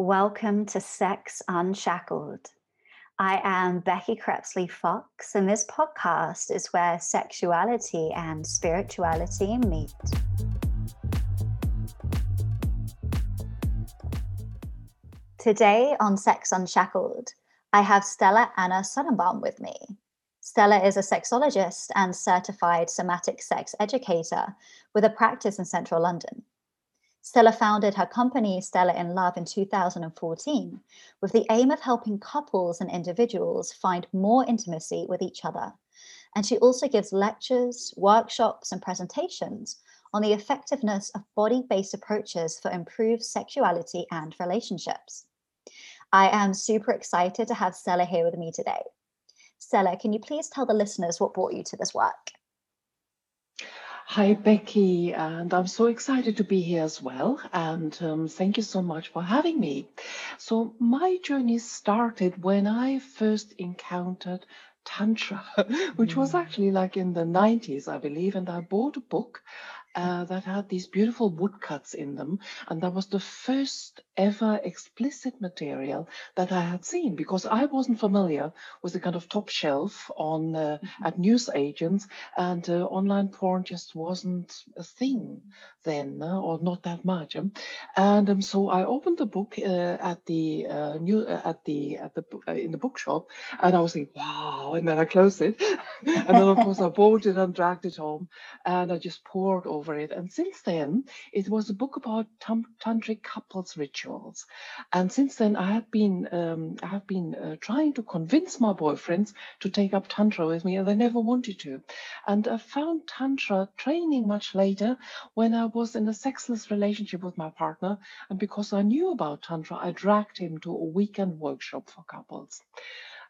Welcome 0.00 0.64
to 0.66 0.80
Sex 0.80 1.42
Unshackled. 1.48 2.52
I 3.18 3.40
am 3.42 3.80
Becky 3.80 4.14
Crepsley 4.14 4.70
Fox, 4.70 5.34
and 5.34 5.48
this 5.48 5.66
podcast 5.66 6.54
is 6.54 6.68
where 6.68 7.00
sexuality 7.00 8.12
and 8.14 8.46
spirituality 8.46 9.58
meet. 9.58 9.92
Today 15.36 15.96
on 15.98 16.16
Sex 16.16 16.52
Unshackled, 16.52 17.34
I 17.72 17.80
have 17.80 18.04
Stella 18.04 18.52
Anna 18.56 18.82
Sonnenbaum 18.82 19.42
with 19.42 19.60
me. 19.60 19.74
Stella 20.38 20.78
is 20.78 20.96
a 20.96 21.00
sexologist 21.00 21.88
and 21.96 22.14
certified 22.14 22.88
somatic 22.88 23.42
sex 23.42 23.74
educator 23.80 24.54
with 24.94 25.04
a 25.04 25.10
practice 25.10 25.58
in 25.58 25.64
central 25.64 26.00
London. 26.00 26.44
Stella 27.28 27.52
founded 27.52 27.92
her 27.92 28.06
company, 28.06 28.58
Stella 28.58 28.94
in 28.94 29.14
Love, 29.14 29.36
in 29.36 29.44
2014 29.44 30.80
with 31.20 31.30
the 31.30 31.44
aim 31.50 31.70
of 31.70 31.78
helping 31.78 32.18
couples 32.18 32.80
and 32.80 32.90
individuals 32.90 33.70
find 33.70 34.06
more 34.14 34.46
intimacy 34.46 35.04
with 35.10 35.20
each 35.20 35.44
other. 35.44 35.74
And 36.34 36.46
she 36.46 36.56
also 36.56 36.88
gives 36.88 37.12
lectures, 37.12 37.92
workshops, 37.98 38.72
and 38.72 38.80
presentations 38.80 39.76
on 40.14 40.22
the 40.22 40.32
effectiveness 40.32 41.10
of 41.10 41.22
body 41.36 41.62
based 41.68 41.92
approaches 41.92 42.58
for 42.58 42.70
improved 42.70 43.22
sexuality 43.22 44.06
and 44.10 44.34
relationships. 44.40 45.26
I 46.10 46.30
am 46.30 46.54
super 46.54 46.92
excited 46.92 47.46
to 47.48 47.54
have 47.54 47.74
Stella 47.74 48.06
here 48.06 48.24
with 48.24 48.38
me 48.38 48.52
today. 48.52 48.80
Stella, 49.58 49.98
can 49.98 50.14
you 50.14 50.18
please 50.18 50.48
tell 50.48 50.64
the 50.64 50.72
listeners 50.72 51.20
what 51.20 51.34
brought 51.34 51.52
you 51.52 51.62
to 51.64 51.76
this 51.76 51.92
work? 51.92 52.37
Hi, 54.12 54.32
Becky, 54.32 55.12
and 55.12 55.52
I'm 55.52 55.66
so 55.66 55.84
excited 55.84 56.38
to 56.38 56.42
be 56.44 56.62
here 56.62 56.82
as 56.82 57.02
well. 57.02 57.38
And 57.52 57.96
um, 58.00 58.26
thank 58.26 58.56
you 58.56 58.62
so 58.62 58.80
much 58.80 59.08
for 59.08 59.22
having 59.22 59.60
me. 59.60 59.86
So, 60.38 60.74
my 60.78 61.18
journey 61.22 61.58
started 61.58 62.42
when 62.42 62.66
I 62.66 63.00
first 63.00 63.52
encountered 63.58 64.46
Tantra, 64.86 65.44
which 65.96 66.16
was 66.16 66.32
mm. 66.32 66.40
actually 66.40 66.70
like 66.70 66.96
in 66.96 67.12
the 67.12 67.26
90s, 67.26 67.86
I 67.86 67.98
believe. 67.98 68.34
And 68.34 68.48
I 68.48 68.60
bought 68.62 68.96
a 68.96 69.00
book 69.00 69.42
uh, 69.94 70.24
that 70.24 70.44
had 70.44 70.70
these 70.70 70.86
beautiful 70.86 71.28
woodcuts 71.28 71.92
in 71.92 72.14
them. 72.14 72.38
And 72.68 72.80
that 72.80 72.94
was 72.94 73.08
the 73.08 73.20
first 73.20 74.00
ever 74.18 74.60
explicit 74.62 75.40
material 75.40 76.08
that 76.34 76.50
I 76.50 76.60
had 76.60 76.84
seen 76.84 77.14
because 77.14 77.46
I 77.46 77.66
wasn't 77.66 78.00
familiar 78.00 78.52
with 78.82 78.92
the 78.92 79.00
kind 79.00 79.16
of 79.16 79.28
top 79.28 79.48
shelf 79.48 80.10
on 80.16 80.56
uh, 80.56 80.78
mm-hmm. 80.82 81.06
at 81.06 81.18
news 81.18 81.48
agents 81.54 82.08
and 82.36 82.68
uh, 82.68 82.84
online 82.84 83.28
porn 83.28 83.62
just 83.62 83.94
wasn't 83.94 84.52
a 84.76 84.82
thing 84.82 85.40
then 85.84 86.18
uh, 86.20 86.40
or 86.40 86.58
not 86.60 86.82
that 86.82 87.04
much. 87.04 87.36
Um, 87.36 87.52
and 87.96 88.28
um, 88.28 88.42
so 88.42 88.68
I 88.68 88.84
opened 88.84 89.18
the 89.18 89.26
book 89.26 89.54
uh, 89.58 89.96
at 90.10 90.26
the 90.26 90.66
uh, 90.68 90.94
new 91.00 91.26
at 91.26 91.64
the 91.64 91.98
at 91.98 92.14
the 92.14 92.24
in 92.48 92.72
the 92.72 92.78
bookshop 92.78 93.28
and 93.62 93.76
I 93.76 93.80
was 93.80 93.94
like 93.94 94.10
wow 94.14 94.74
and 94.76 94.86
then 94.88 94.98
I 94.98 95.04
closed 95.04 95.40
it 95.40 95.62
and 96.06 96.28
then 96.28 96.48
of 96.48 96.56
course 96.56 96.80
I 96.80 96.88
bought 97.00 97.26
it 97.26 97.36
and 97.36 97.54
dragged 97.54 97.86
it 97.86 97.96
home 97.96 98.28
and 98.66 98.92
I 98.92 98.98
just 98.98 99.24
pored 99.24 99.66
over 99.66 99.96
it 99.98 100.10
and 100.10 100.32
since 100.32 100.62
then 100.62 101.04
it 101.32 101.48
was 101.48 101.70
a 101.70 101.74
book 101.74 101.96
about 101.96 102.26
tantric 102.40 103.22
couples 103.22 103.76
rituals 103.76 104.07
rituals. 104.08 104.46
And 104.92 105.10
since 105.12 105.36
then, 105.36 105.56
I 105.56 105.72
have 105.72 105.90
been 105.90 106.28
um, 106.32 106.76
I 106.82 106.86
have 106.86 107.06
been 107.06 107.34
uh, 107.34 107.56
trying 107.60 107.94
to 107.94 108.02
convince 108.02 108.60
my 108.60 108.72
boyfriends 108.72 109.32
to 109.60 109.70
take 109.70 109.94
up 109.94 110.06
tantra 110.08 110.46
with 110.46 110.64
me, 110.64 110.76
and 110.76 110.86
they 110.86 110.94
never 110.94 111.20
wanted 111.20 111.58
to. 111.60 111.80
And 112.26 112.46
I 112.48 112.58
found 112.58 113.06
tantra 113.06 113.68
training 113.76 114.26
much 114.26 114.54
later 114.54 114.96
when 115.34 115.54
I 115.54 115.66
was 115.66 115.96
in 115.96 116.08
a 116.08 116.14
sexless 116.14 116.70
relationship 116.70 117.22
with 117.22 117.38
my 117.38 117.50
partner, 117.50 117.98
and 118.30 118.38
because 118.38 118.72
I 118.72 118.82
knew 118.82 119.10
about 119.12 119.42
tantra, 119.42 119.76
I 119.76 119.92
dragged 119.92 120.38
him 120.38 120.58
to 120.58 120.70
a 120.72 120.84
weekend 120.84 121.38
workshop 121.38 121.90
for 121.90 122.04
couples. 122.04 122.60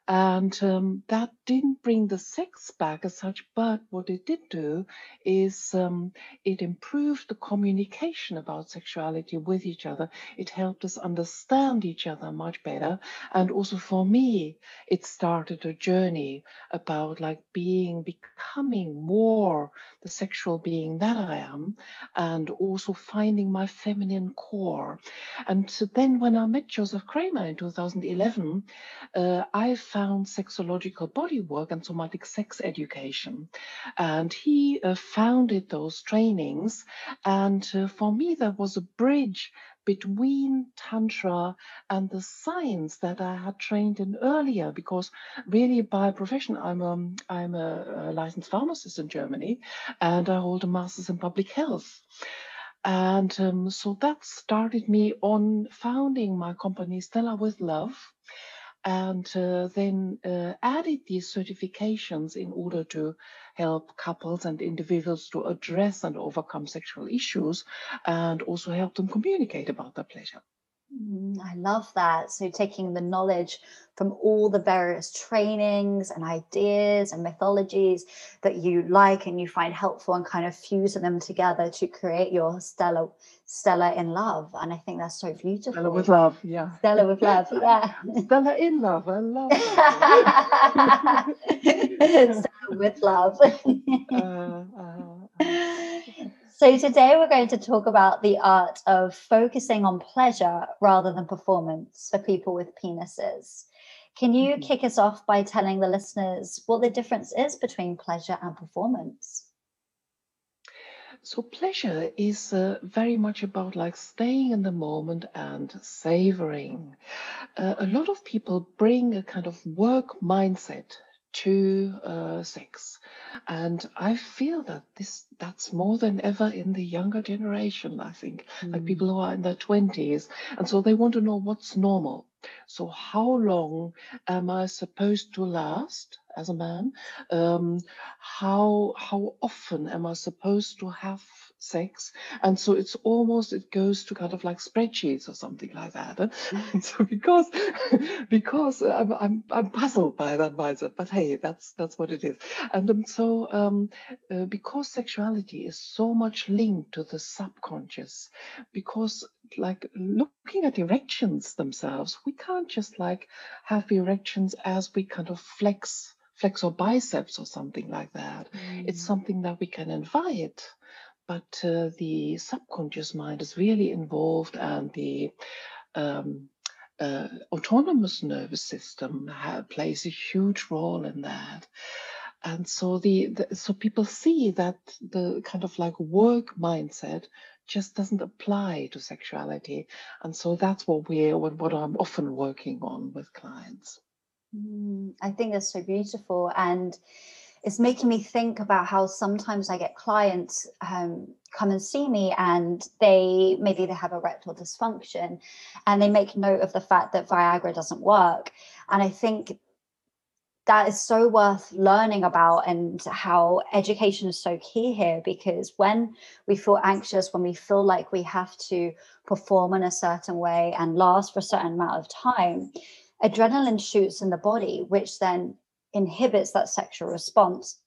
And 0.09 0.59
um, 0.63 1.03
that 1.09 1.33
didn't 1.45 1.83
bring 1.83 2.07
the 2.09 2.19
sex 2.19 2.71
back 2.71 3.05
as 3.05 3.19
such, 3.19 3.45
but 3.55 3.81
what 3.91 4.09
it 4.09 4.25
did 4.25 4.41
do 4.49 4.87
is 5.23 5.75
um, 5.75 6.13
it 6.47 6.63
improved 6.63 7.29
the 7.29 7.35
communication 7.35 8.39
about 8.39 8.71
sexuality 8.71 9.37
with 9.37 9.67
each 9.67 9.85
other. 9.85 10.09
It 10.39 10.49
helped 10.49 10.87
us 10.87 10.97
understand 10.97 11.85
each 11.85 12.07
other 12.07 12.33
much 12.33 12.63
better. 12.63 13.01
And 13.35 13.51
also 13.51 13.77
for 13.77 14.07
me, 14.07 14.57
it 14.87 15.05
started 15.05 15.67
a 15.67 15.75
journey 15.75 16.43
about 16.71 17.21
like 17.21 17.43
being, 17.53 18.03
becoming 18.03 19.05
more 19.05 19.73
the 20.03 20.09
sexual 20.09 20.57
being 20.57 20.99
that 20.99 21.19
I 21.19 21.37
am, 21.37 21.77
and 22.17 22.49
also 22.49 22.95
finding 22.95 23.53
my 23.53 23.67
feminine 23.67 24.33
core. 24.33 25.01
And 25.47 25.71
so 25.71 25.85
then 25.85 26.19
when 26.19 26.35
I 26.35 26.47
met 26.47 26.67
Joseph 26.67 27.05
Kramer 27.07 27.45
in 27.45 27.57
2011, 27.57 28.63
uh, 29.15 29.43
I 29.53 29.75
found 29.75 29.98
found 29.99 30.27
sexological 30.27 31.13
bodywork 31.13 31.73
and 31.73 31.85
somatic 31.85 32.25
sex 32.25 32.61
education. 32.63 33.49
And 33.97 34.33
he 34.33 34.81
uh, 34.81 34.95
founded 34.95 35.69
those 35.69 36.03
trainings. 36.03 36.85
And 37.25 37.69
uh, 37.75 37.89
for 37.89 38.13
me, 38.13 38.37
there 38.39 38.55
was 38.57 38.77
a 38.77 38.89
bridge 39.03 39.53
between 39.85 40.67
Tantra 40.77 41.57
and 41.91 42.09
the 42.11 42.23
science 42.23 42.99
that 42.99 43.21
I 43.21 43.35
had 43.45 43.59
trained 43.59 43.99
in 43.99 44.17
earlier, 44.23 44.71
because 44.71 45.11
really 45.49 45.81
by 45.81 46.13
profession, 46.13 46.57
I'm, 46.57 46.81
a, 46.81 46.95
I'm 47.29 47.57
a, 47.57 48.11
a 48.11 48.13
licensed 48.13 48.51
pharmacist 48.51 49.01
in 49.01 49.09
Germany 49.09 49.59
and 50.01 50.29
I 50.29 50.39
hold 50.39 50.63
a 50.63 50.69
master's 50.69 51.09
in 51.09 51.19
public 51.19 51.51
health. 51.51 52.01
And 52.85 53.35
um, 53.41 53.71
so 53.71 53.99
that 54.01 54.25
started 54.25 54.89
me 54.89 55.15
on 55.23 55.67
founding 55.73 56.39
my 56.39 56.53
company, 56.55 57.01
Stella 57.01 57.35
with 57.35 57.61
Love 57.61 57.97
and 58.85 59.31
uh, 59.37 59.69
then 59.69 60.19
uh, 60.25 60.55
added 60.63 61.01
these 61.07 61.33
certifications 61.33 62.37
in 62.37 62.53
order 62.53 62.85
to 62.85 63.15
help 63.55 63.97
couples 63.97 64.45
and 64.45 64.61
individuals 64.63 65.29
to 65.31 65.43
address 65.45 66.05
and 66.05 66.17
overcome 66.17 66.67
sexual 66.67 67.07
issues 67.09 67.65
and 68.07 68.43
also 68.43 68.73
help 68.73 68.95
them 68.95 69.09
communicate 69.09 69.69
about 69.69 69.95
their 69.95 70.05
pleasure. 70.05 70.43
Mm, 70.95 71.39
I 71.45 71.55
love 71.57 71.93
that. 71.95 72.31
So, 72.31 72.51
taking 72.51 72.95
the 72.95 73.01
knowledge 73.01 73.59
from 73.97 74.13
all 74.23 74.49
the 74.49 74.59
various 74.61 75.13
trainings 75.13 76.11
and 76.11 76.25
ideas 76.25 77.13
and 77.13 77.23
mythologies 77.23 78.07
that 78.43 78.57
you 78.57 78.83
like 78.89 79.27
and 79.27 79.39
you 79.41 79.49
find 79.49 79.75
helpful 79.75 80.15
and 80.15 80.25
kind 80.25 80.47
of 80.47 80.57
fusing 80.57 81.03
them 81.03 81.21
together 81.21 81.69
to 81.69 81.87
create 81.89 82.33
your 82.33 82.61
Stella 82.61 83.09
Stella 83.45 83.93
in 83.95 84.13
love. 84.13 84.51
And 84.55 84.73
I 84.73 84.79
think 84.79 85.01
that's 85.01 85.21
so 85.21 85.35
beautiful. 85.35 85.73
Stella 85.75 85.91
with 85.91 86.09
love, 86.09 86.39
yeah. 86.43 86.71
Stella 86.79 87.07
with 87.07 87.21
love, 87.21 87.49
yeah. 87.53 87.93
Stella 88.25 88.57
in 88.57 88.81
love, 88.81 89.09
I 89.09 89.19
love 89.19 89.53
Stella 91.51 92.79
with 92.79 93.03
love. 93.03 93.39
uh, 93.43 94.15
uh, 94.15 94.65
uh. 94.81 94.88
So, 96.59 96.77
today 96.77 97.15
we're 97.17 97.29
going 97.29 97.47
to 97.51 97.57
talk 97.57 97.87
about 97.87 98.21
the 98.21 98.39
art 98.39 98.81
of 98.85 99.15
focusing 99.15 99.85
on 99.85 100.01
pleasure 100.01 100.67
rather 100.81 101.13
than 101.13 101.25
performance 101.25 102.09
for 102.11 102.19
people 102.19 102.53
with 102.53 102.75
penises. 102.75 103.67
Can 104.19 104.35
you 104.35 104.55
mm-hmm. 104.55 104.63
kick 104.63 104.83
us 104.83 104.99
off 104.99 105.25
by 105.25 105.45
telling 105.45 105.79
the 105.79 105.87
listeners 105.87 106.61
what 106.67 106.83
the 106.83 106.91
difference 106.91 107.33
is 107.33 107.55
between 107.55 107.97
pleasure 107.97 108.37
and 108.43 108.57
performance? 108.57 109.47
So, 111.23 111.43
pleasure 111.43 112.11
is 112.17 112.53
uh, 112.53 112.81
very 112.83 113.17
much 113.17 113.45
about 113.45 113.77
like 113.77 113.95
staying 113.95 114.51
in 114.51 114.63
the 114.63 114.73
moment 114.73 115.27
and 115.37 115.73
savoring. 115.81 116.97
Uh, 117.57 117.77
a 117.79 117.87
lot 117.87 118.09
of 118.09 118.25
people 118.25 118.69
bring 118.77 119.15
a 119.15 119.23
kind 119.23 119.47
of 119.47 119.65
work 119.65 120.21
mindset 120.21 120.97
to 121.33 121.95
uh, 122.05 122.43
sex. 122.43 122.99
And 123.47 123.85
I 123.97 124.17
feel 124.17 124.63
that 124.65 124.83
this 124.97 125.25
that's 125.39 125.73
more 125.73 125.99
than 125.99 126.21
ever 126.21 126.49
in 126.49 126.73
the 126.73 126.85
younger 126.85 127.23
generation, 127.23 128.01
I 128.01 128.13
think, 128.13 128.47
mm. 128.61 128.73
like 128.73 128.85
people 128.85 129.09
who 129.09 129.19
are 129.19 129.35
in 129.35 129.43
their 129.43 129.55
20s. 129.55 130.29
And 130.57 130.69
so 130.69 130.81
they 130.81 130.95
want 130.95 131.15
to 131.15 131.21
know 131.21 131.37
what's 131.37 131.77
normal. 131.77 132.27
So 132.67 132.87
how 132.87 133.29
long 133.37 133.95
am 134.27 134.49
I 134.51 134.67
supposed 134.67 135.35
to 135.35 135.45
last 135.45 136.19
as 136.37 136.49
a 136.49 136.55
man? 136.55 136.93
Um, 137.31 137.81
how 138.21 138.95
how 138.97 139.35
often 139.43 139.89
am 139.89 140.07
I 140.07 140.13
supposed 140.13 140.79
to 140.81 140.91
have 140.91 141.23
sex 141.59 142.13
and 142.43 142.59
so 142.59 142.73
it's 142.73 142.97
almost 143.03 143.53
it 143.53 143.71
goes 143.71 144.05
to 144.05 144.15
kind 144.15 144.33
of 144.33 144.45
like 144.45 144.59
spreadsheets 144.59 145.29
or 145.29 145.35
something 145.35 145.71
like 145.75 145.93
that 145.93 146.19
and 146.73 146.85
so 146.85 147.05
because 147.05 147.47
because 148.29 148.83
I'm, 148.83 149.13
I'm 149.13 149.45
i'm 149.51 149.71
puzzled 149.71 150.17
by 150.17 150.37
that 150.37 150.57
mindset 150.57 150.93
but 150.97 151.09
hey 151.09 151.37
that's 151.37 151.73
that's 151.77 151.99
what 151.99 152.11
it 152.11 152.25
is. 152.25 152.37
And 152.73 152.91
um, 152.91 153.05
so 153.07 153.49
um, 153.53 153.91
uh, 154.31 154.45
because 154.45 154.89
sexuality 154.89 155.67
is 155.67 155.79
so 155.79 156.15
much 156.15 156.49
linked 156.49 156.93
to 156.93 157.05
the 157.05 157.19
subconscious 157.19 158.31
because 158.73 159.27
like 159.57 159.91
looking 159.95 160.65
at 160.65 160.79
erections 160.79 161.55
themselves 161.55 162.19
we 162.27 162.33
can't 162.33 162.69
just 162.69 162.99
like 162.99 163.29
have 163.65 163.91
erections 163.91 164.55
as 164.65 164.95
we 164.95 165.05
kind 165.05 165.31
of 165.31 165.41
flex 165.41 166.15
flex 166.35 166.63
our 166.63 166.71
biceps 166.71 167.41
or 167.41 167.47
something 167.47 167.91
like 167.91 168.13
that. 168.13 168.49
Mm. 168.53 168.89
It's 168.89 169.03
something 169.03 169.43
that 169.43 169.59
we 169.59 169.67
can 169.67 169.91
invite 169.91 170.63
but 171.29 171.63
uh, 171.63 171.91
the 171.99 172.39
subconscious 172.39 173.15
mind 173.15 173.43
is 173.43 173.59
really 173.59 173.93
involved 173.93 174.57
and 174.57 174.91
the 174.95 175.31
um, 175.95 176.49
uh, 176.99 177.29
autonomous 177.53 178.23
nervous 178.23 178.63
system 178.63 179.31
plays 179.69 180.07
a 180.07 180.09
huge 180.09 180.67
role 180.71 181.05
in 181.05 181.21
that. 181.21 181.67
And 182.43 182.67
so 182.67 182.99
the, 182.99 183.27
the, 183.27 183.55
so 183.55 183.73
people 183.75 184.05
see 184.05 184.53
that 184.53 184.79
the 185.01 185.43
kind 185.45 185.65
of 185.65 185.79
like 185.79 186.01
work 186.01 186.57
mindset 186.59 187.25
just 187.67 187.95
doesn't 187.95 188.23
apply 188.23 188.89
to 188.93 189.01
sexuality. 189.01 189.89
And 190.23 190.35
so 190.35 190.57
that's 190.57 190.87
what 190.87 191.09
we're 191.09 191.37
what, 191.37 191.75
i'm 191.75 191.97
often 191.97 192.35
working 192.35 192.79
on 192.81 193.13
with 193.13 193.33
clients. 193.35 194.01
Mm, 194.57 195.13
i 195.21 195.31
think 195.31 195.53
that's 195.53 195.73
so 195.73 195.83
beautiful. 195.83 196.51
And 196.57 196.99
it's 197.69 197.79
making 197.79 198.09
me 198.09 198.23
think 198.23 198.61
about 198.61 198.87
how 198.87 199.07
sometimes 199.07 199.69
I 199.69 199.77
get 199.77 199.95
clients 199.95 200.67
um, 200.81 201.29
come 201.53 201.71
and 201.71 201.83
see 201.83 202.09
me 202.09 202.35
and 202.39 202.83
they 202.99 203.59
maybe 203.61 203.85
they 203.85 203.93
have 203.93 204.15
a 204.15 204.17
erectile 204.17 204.55
dysfunction 204.55 205.39
and 205.87 206.01
they 206.01 206.09
make 206.09 206.35
note 206.35 206.63
of 206.63 206.73
the 206.73 206.81
fact 206.81 207.13
that 207.13 207.29
Viagra 207.29 207.75
doesn't 207.75 208.01
work. 208.01 208.53
And 208.89 209.03
I 209.03 209.11
think 209.11 209.59
that 210.65 210.89
is 210.89 210.99
so 210.99 211.29
worth 211.29 211.71
learning 211.73 212.25
about 212.25 212.67
and 212.67 213.05
how 213.05 213.61
education 213.75 214.31
is 214.31 214.43
so 214.43 214.59
key 214.63 214.95
here 214.95 215.21
because 215.23 215.75
when 215.77 216.15
we 216.47 216.57
feel 216.57 216.79
anxious 216.83 217.35
when 217.35 217.43
we 217.43 217.53
feel 217.53 217.85
like 217.85 218.13
we 218.13 218.23
have 218.23 218.57
to 218.69 218.93
perform 219.27 219.75
in 219.75 219.83
a 219.83 219.91
certain 219.91 220.39
way 220.39 220.75
and 220.79 220.97
last 220.97 221.35
for 221.35 221.41
a 221.41 221.43
certain 221.43 221.75
amount 221.75 221.99
of 221.99 222.09
time 222.09 222.73
adrenaline 223.23 223.81
shoots 223.81 224.23
in 224.23 224.31
the 224.31 224.37
body 224.39 224.85
which 224.89 225.19
then 225.19 225.55
inhibits 225.95 226.53
that 226.53 226.69
sexual 226.69 227.09
response. 227.09 227.79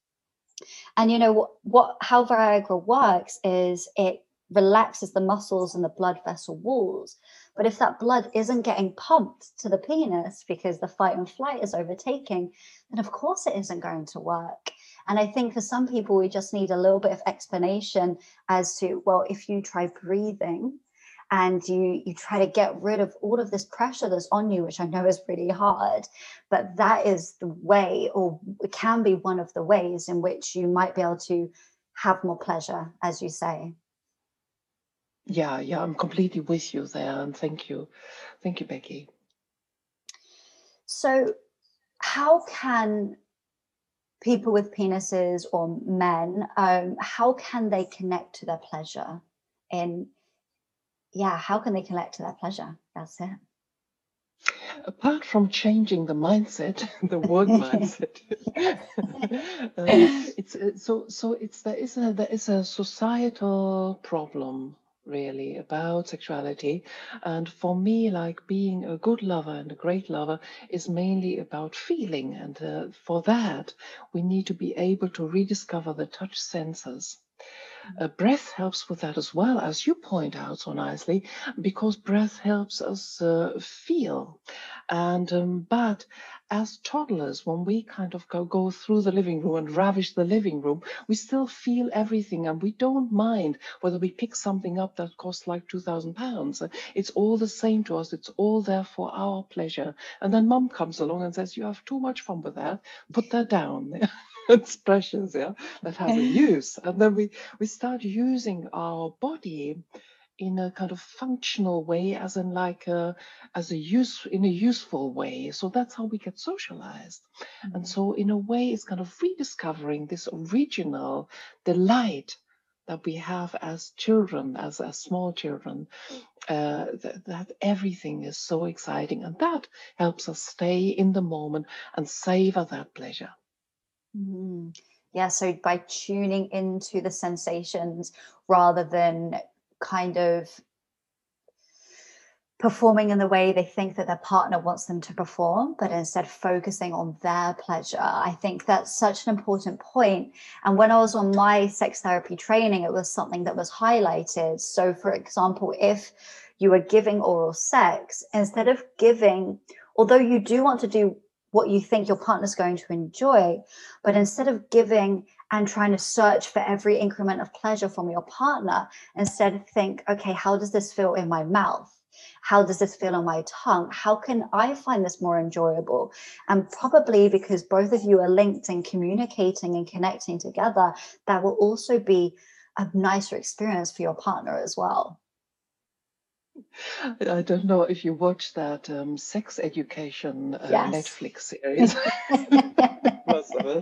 And 0.97 1.11
you 1.11 1.17
know 1.17 1.33
what, 1.33 1.51
what 1.63 1.97
how 2.01 2.25
Viagra 2.25 2.85
works 2.85 3.39
is 3.43 3.89
it 3.95 4.23
relaxes 4.51 5.13
the 5.13 5.21
muscles 5.21 5.75
and 5.75 5.83
the 5.83 5.89
blood 5.89 6.19
vessel 6.25 6.57
walls. 6.57 7.17
But 7.55 7.65
if 7.65 7.79
that 7.79 7.99
blood 7.99 8.29
isn't 8.33 8.63
getting 8.63 8.93
pumped 8.93 9.57
to 9.59 9.69
the 9.69 9.77
penis 9.77 10.43
because 10.47 10.79
the 10.79 10.87
fight 10.87 11.17
and 11.17 11.29
flight 11.29 11.63
is 11.63 11.73
overtaking, 11.73 12.51
then 12.89 12.99
of 12.99 13.11
course 13.11 13.47
it 13.47 13.55
isn't 13.55 13.79
going 13.79 14.05
to 14.07 14.19
work. 14.19 14.71
And 15.07 15.17
I 15.17 15.27
think 15.27 15.53
for 15.53 15.61
some 15.61 15.87
people, 15.87 16.17
we 16.17 16.29
just 16.29 16.53
need 16.53 16.69
a 16.69 16.77
little 16.77 16.99
bit 16.99 17.11
of 17.11 17.21
explanation 17.25 18.17
as 18.49 18.77
to, 18.77 19.01
well, 19.05 19.25
if 19.29 19.49
you 19.49 19.61
try 19.61 19.87
breathing 19.87 20.79
and 21.31 21.65
you 21.67 22.03
you 22.05 22.13
try 22.13 22.39
to 22.39 22.51
get 22.51 22.79
rid 22.81 22.99
of 22.99 23.15
all 23.21 23.39
of 23.39 23.49
this 23.49 23.65
pressure 23.65 24.09
that's 24.09 24.27
on 24.31 24.51
you 24.51 24.63
which 24.63 24.79
i 24.79 24.85
know 24.85 25.05
is 25.05 25.21
really 25.27 25.49
hard 25.49 26.05
but 26.49 26.75
that 26.75 27.07
is 27.07 27.33
the 27.39 27.47
way 27.47 28.09
or 28.13 28.39
it 28.61 28.71
can 28.71 29.01
be 29.01 29.15
one 29.15 29.39
of 29.39 29.51
the 29.53 29.63
ways 29.63 30.09
in 30.09 30.21
which 30.21 30.55
you 30.55 30.67
might 30.67 30.93
be 30.93 31.01
able 31.01 31.17
to 31.17 31.49
have 31.93 32.23
more 32.23 32.37
pleasure 32.37 32.93
as 33.03 33.21
you 33.21 33.29
say. 33.29 33.73
Yeah 35.25 35.59
yeah 35.59 35.81
i'm 35.81 35.95
completely 35.95 36.41
with 36.41 36.73
you 36.73 36.85
there 36.87 37.21
and 37.21 37.35
thank 37.35 37.69
you. 37.69 37.87
Thank 38.43 38.59
you 38.59 38.65
becky. 38.65 39.07
So 40.85 41.35
how 41.99 42.43
can 42.45 43.17
people 44.21 44.51
with 44.51 44.75
penises 44.75 45.45
or 45.53 45.79
men 45.85 46.47
um, 46.57 46.95
how 46.99 47.33
can 47.33 47.69
they 47.69 47.85
connect 47.85 48.35
to 48.35 48.45
their 48.45 48.57
pleasure 48.57 49.21
in 49.71 50.07
yeah, 51.13 51.37
how 51.37 51.59
can 51.59 51.73
they 51.73 51.81
connect 51.81 52.15
to 52.15 52.23
that 52.23 52.39
pleasure? 52.39 52.77
That's 52.95 53.19
it. 53.19 53.29
Apart 54.85 55.25
from 55.25 55.49
changing 55.49 56.05
the 56.05 56.13
mindset, 56.15 56.87
the 57.03 57.19
work 57.19 57.47
mindset, 57.65 58.21
uh, 58.57 60.31
it's 60.37 60.55
uh, 60.55 60.71
so 60.77 61.05
so. 61.09 61.33
It's 61.33 61.61
there 61.61 61.75
is 61.75 61.97
a 61.97 62.13
there 62.13 62.31
is 62.31 62.49
a 62.49 62.63
societal 62.63 63.99
problem 64.01 64.75
really 65.05 65.57
about 65.57 66.07
sexuality 66.07 66.83
and 67.23 67.49
for 67.49 67.75
me 67.75 68.11
like 68.11 68.45
being 68.45 68.85
a 68.85 68.97
good 68.97 69.23
lover 69.23 69.51
and 69.51 69.71
a 69.71 69.75
great 69.75 70.09
lover 70.11 70.39
is 70.69 70.87
mainly 70.87 71.39
about 71.39 71.75
feeling 71.75 72.35
and 72.35 72.61
uh, 72.61 72.85
for 73.03 73.23
that 73.23 73.73
we 74.13 74.21
need 74.21 74.45
to 74.45 74.53
be 74.53 74.73
able 74.77 75.09
to 75.09 75.27
rediscover 75.27 75.91
the 75.93 76.05
touch 76.05 76.39
senses 76.39 77.17
uh, 77.99 78.07
breath 78.07 78.51
helps 78.51 78.89
with 78.89 79.01
that 79.01 79.17
as 79.17 79.33
well, 79.33 79.59
as 79.59 79.85
you 79.85 79.95
point 79.95 80.35
out 80.35 80.59
so 80.59 80.73
nicely, 80.73 81.25
because 81.59 81.95
breath 81.95 82.37
helps 82.39 82.81
us 82.81 83.21
uh, 83.21 83.53
feel. 83.59 84.39
And 84.89 85.31
um, 85.33 85.67
but 85.69 86.05
as 86.51 86.77
toddlers, 86.77 87.45
when 87.45 87.63
we 87.65 87.83
kind 87.83 88.13
of 88.13 88.27
go, 88.27 88.43
go 88.45 88.71
through 88.71 89.01
the 89.03 89.11
living 89.11 89.41
room 89.41 89.55
and 89.55 89.71
ravish 89.75 90.13
the 90.13 90.25
living 90.25 90.61
room, 90.61 90.81
we 91.07 91.15
still 91.15 91.47
feel 91.47 91.89
everything 91.93 92.47
and 92.47 92.61
we 92.61 92.71
don't 92.71 93.11
mind 93.11 93.57
whether 93.81 93.97
we 93.97 94.11
pick 94.11 94.35
something 94.35 94.77
up 94.77 94.97
that 94.97 95.15
costs 95.17 95.47
like 95.47 95.67
2,000 95.69 96.13
pounds. 96.13 96.61
It's 96.93 97.09
all 97.11 97.37
the 97.37 97.47
same 97.47 97.83
to 97.85 97.97
us. 97.97 98.13
It's 98.13 98.29
all 98.37 98.61
there 98.61 98.83
for 98.83 99.11
our 99.13 99.43
pleasure. 99.43 99.95
And 100.21 100.33
then 100.33 100.47
mom 100.47 100.69
comes 100.69 100.99
along 100.99 101.23
and 101.23 101.33
says, 101.33 101.55
You 101.55 101.63
have 101.63 101.85
too 101.85 101.99
much 101.99 102.21
fun 102.21 102.41
with 102.41 102.55
that. 102.55 102.81
Put 103.13 103.29
that 103.31 103.49
down. 103.49 103.93
expressions 104.49 105.35
yeah 105.35 105.53
that 105.83 105.95
has 105.97 106.17
a 106.17 106.21
use. 106.21 106.79
And 106.83 106.99
then 106.99 107.15
we 107.15 107.31
we 107.59 107.65
start 107.67 108.03
using 108.03 108.67
our 108.73 109.15
body 109.19 109.83
in 110.39 110.57
a 110.57 110.71
kind 110.71 110.91
of 110.91 110.99
functional 110.99 111.83
way 111.83 112.15
as 112.15 112.35
in 112.35 112.51
like 112.51 112.87
a 112.87 113.15
as 113.53 113.71
a 113.71 113.77
use 113.77 114.25
in 114.25 114.43
a 114.45 114.55
useful 114.69 115.13
way. 115.13 115.51
So 115.51 115.69
that's 115.69 115.95
how 115.95 116.05
we 116.05 116.17
get 116.17 116.39
socialized. 116.39 117.21
Mm-hmm. 117.39 117.75
and 117.75 117.87
so 117.87 118.13
in 118.13 118.29
a 118.29 118.37
way 118.37 118.69
it's 118.69 118.83
kind 118.83 119.01
of 119.01 119.21
rediscovering 119.21 120.07
this 120.07 120.27
original 120.31 121.29
delight 121.65 122.37
that 122.87 123.05
we 123.05 123.15
have 123.15 123.55
as 123.61 123.91
children 123.95 124.57
as 124.57 124.81
as 124.81 124.97
small 124.97 125.33
children 125.33 125.87
uh, 126.49 126.85
that, 127.03 127.25
that 127.25 127.51
everything 127.61 128.23
is 128.23 128.37
so 128.37 128.65
exciting. 128.65 129.23
And 129.23 129.37
that 129.39 129.67
helps 129.95 130.27
us 130.27 130.41
stay 130.41 130.87
in 130.87 131.13
the 131.13 131.21
moment 131.21 131.67
and 131.95 132.09
savor 132.09 132.65
that 132.71 132.93
pleasure 132.95 133.29
Mm. 134.17 134.77
Yeah, 135.13 135.27
so 135.27 135.53
by 135.53 135.83
tuning 135.87 136.49
into 136.51 137.01
the 137.01 137.11
sensations 137.11 138.13
rather 138.47 138.83
than 138.83 139.39
kind 139.79 140.17
of 140.17 140.47
performing 142.61 143.09
in 143.09 143.17
the 143.17 143.27
way 143.27 143.51
they 143.51 143.63
think 143.63 143.95
that 143.95 144.05
their 144.05 144.17
partner 144.17 144.59
wants 144.59 144.85
them 144.85 145.01
to 145.01 145.13
perform, 145.13 145.75
but 145.79 145.91
instead 145.91 146.27
focusing 146.27 146.93
on 146.93 147.17
their 147.21 147.55
pleasure. 147.59 147.99
I 147.99 148.37
think 148.39 148.65
that's 148.65 148.95
such 148.95 149.25
an 149.25 149.35
important 149.35 149.79
point. 149.79 150.33
And 150.63 150.77
when 150.77 150.91
I 150.91 150.99
was 150.99 151.15
on 151.15 151.35
my 151.35 151.67
sex 151.67 152.01
therapy 152.01 152.35
training, 152.35 152.83
it 152.83 152.93
was 152.93 153.11
something 153.11 153.45
that 153.45 153.55
was 153.55 153.71
highlighted. 153.71 154.61
So, 154.61 154.93
for 154.93 155.11
example, 155.11 155.73
if 155.79 156.11
you 156.59 156.71
are 156.73 156.79
giving 156.79 157.19
oral 157.19 157.53
sex, 157.53 158.23
instead 158.31 158.67
of 158.67 158.83
giving, 158.99 159.59
although 159.97 160.19
you 160.19 160.39
do 160.39 160.63
want 160.63 160.81
to 160.81 160.87
do 160.87 161.17
what 161.51 161.69
you 161.69 161.79
think 161.79 162.07
your 162.07 162.17
partner's 162.17 162.55
going 162.55 162.77
to 162.77 162.93
enjoy. 162.93 163.59
But 164.03 164.15
instead 164.15 164.47
of 164.47 164.69
giving 164.69 165.25
and 165.51 165.67
trying 165.67 165.91
to 165.91 165.97
search 165.97 166.47
for 166.47 166.59
every 166.59 166.97
increment 166.97 167.41
of 167.41 167.53
pleasure 167.53 167.89
from 167.89 168.09
your 168.09 168.23
partner, 168.23 168.89
instead 169.15 169.67
think, 169.69 170.03
okay, 170.09 170.33
how 170.33 170.57
does 170.57 170.71
this 170.71 170.91
feel 170.91 171.13
in 171.13 171.29
my 171.29 171.43
mouth? 171.43 171.95
How 172.41 172.63
does 172.63 172.79
this 172.79 172.95
feel 172.95 173.15
on 173.15 173.25
my 173.25 173.43
tongue? 173.47 173.89
How 173.91 174.15
can 174.15 174.49
I 174.51 174.75
find 174.75 175.05
this 175.05 175.21
more 175.21 175.39
enjoyable? 175.39 176.11
And 176.49 176.69
probably 176.69 177.29
because 177.29 177.63
both 177.63 177.93
of 177.93 178.03
you 178.03 178.19
are 178.19 178.29
linked 178.29 178.67
and 178.69 178.83
communicating 178.83 179.75
and 179.75 179.87
connecting 179.87 180.39
together, 180.39 180.93
that 181.27 181.43
will 181.43 181.53
also 181.53 181.99
be 181.99 182.35
a 182.77 182.89
nicer 182.93 183.35
experience 183.35 183.91
for 183.91 184.01
your 184.01 184.15
partner 184.15 184.57
as 184.57 184.75
well. 184.75 185.20
I 187.03 187.41
don't 187.41 187.65
know 187.65 187.83
if 187.83 188.05
you 188.05 188.13
watch 188.13 188.53
that 188.53 188.89
um, 188.89 189.17
sex 189.17 189.59
education 189.59 190.55
uh, 190.55 190.67
yes. 190.69 190.93
Netflix 190.93 191.39
series. 191.41 191.95
so, 193.27 193.81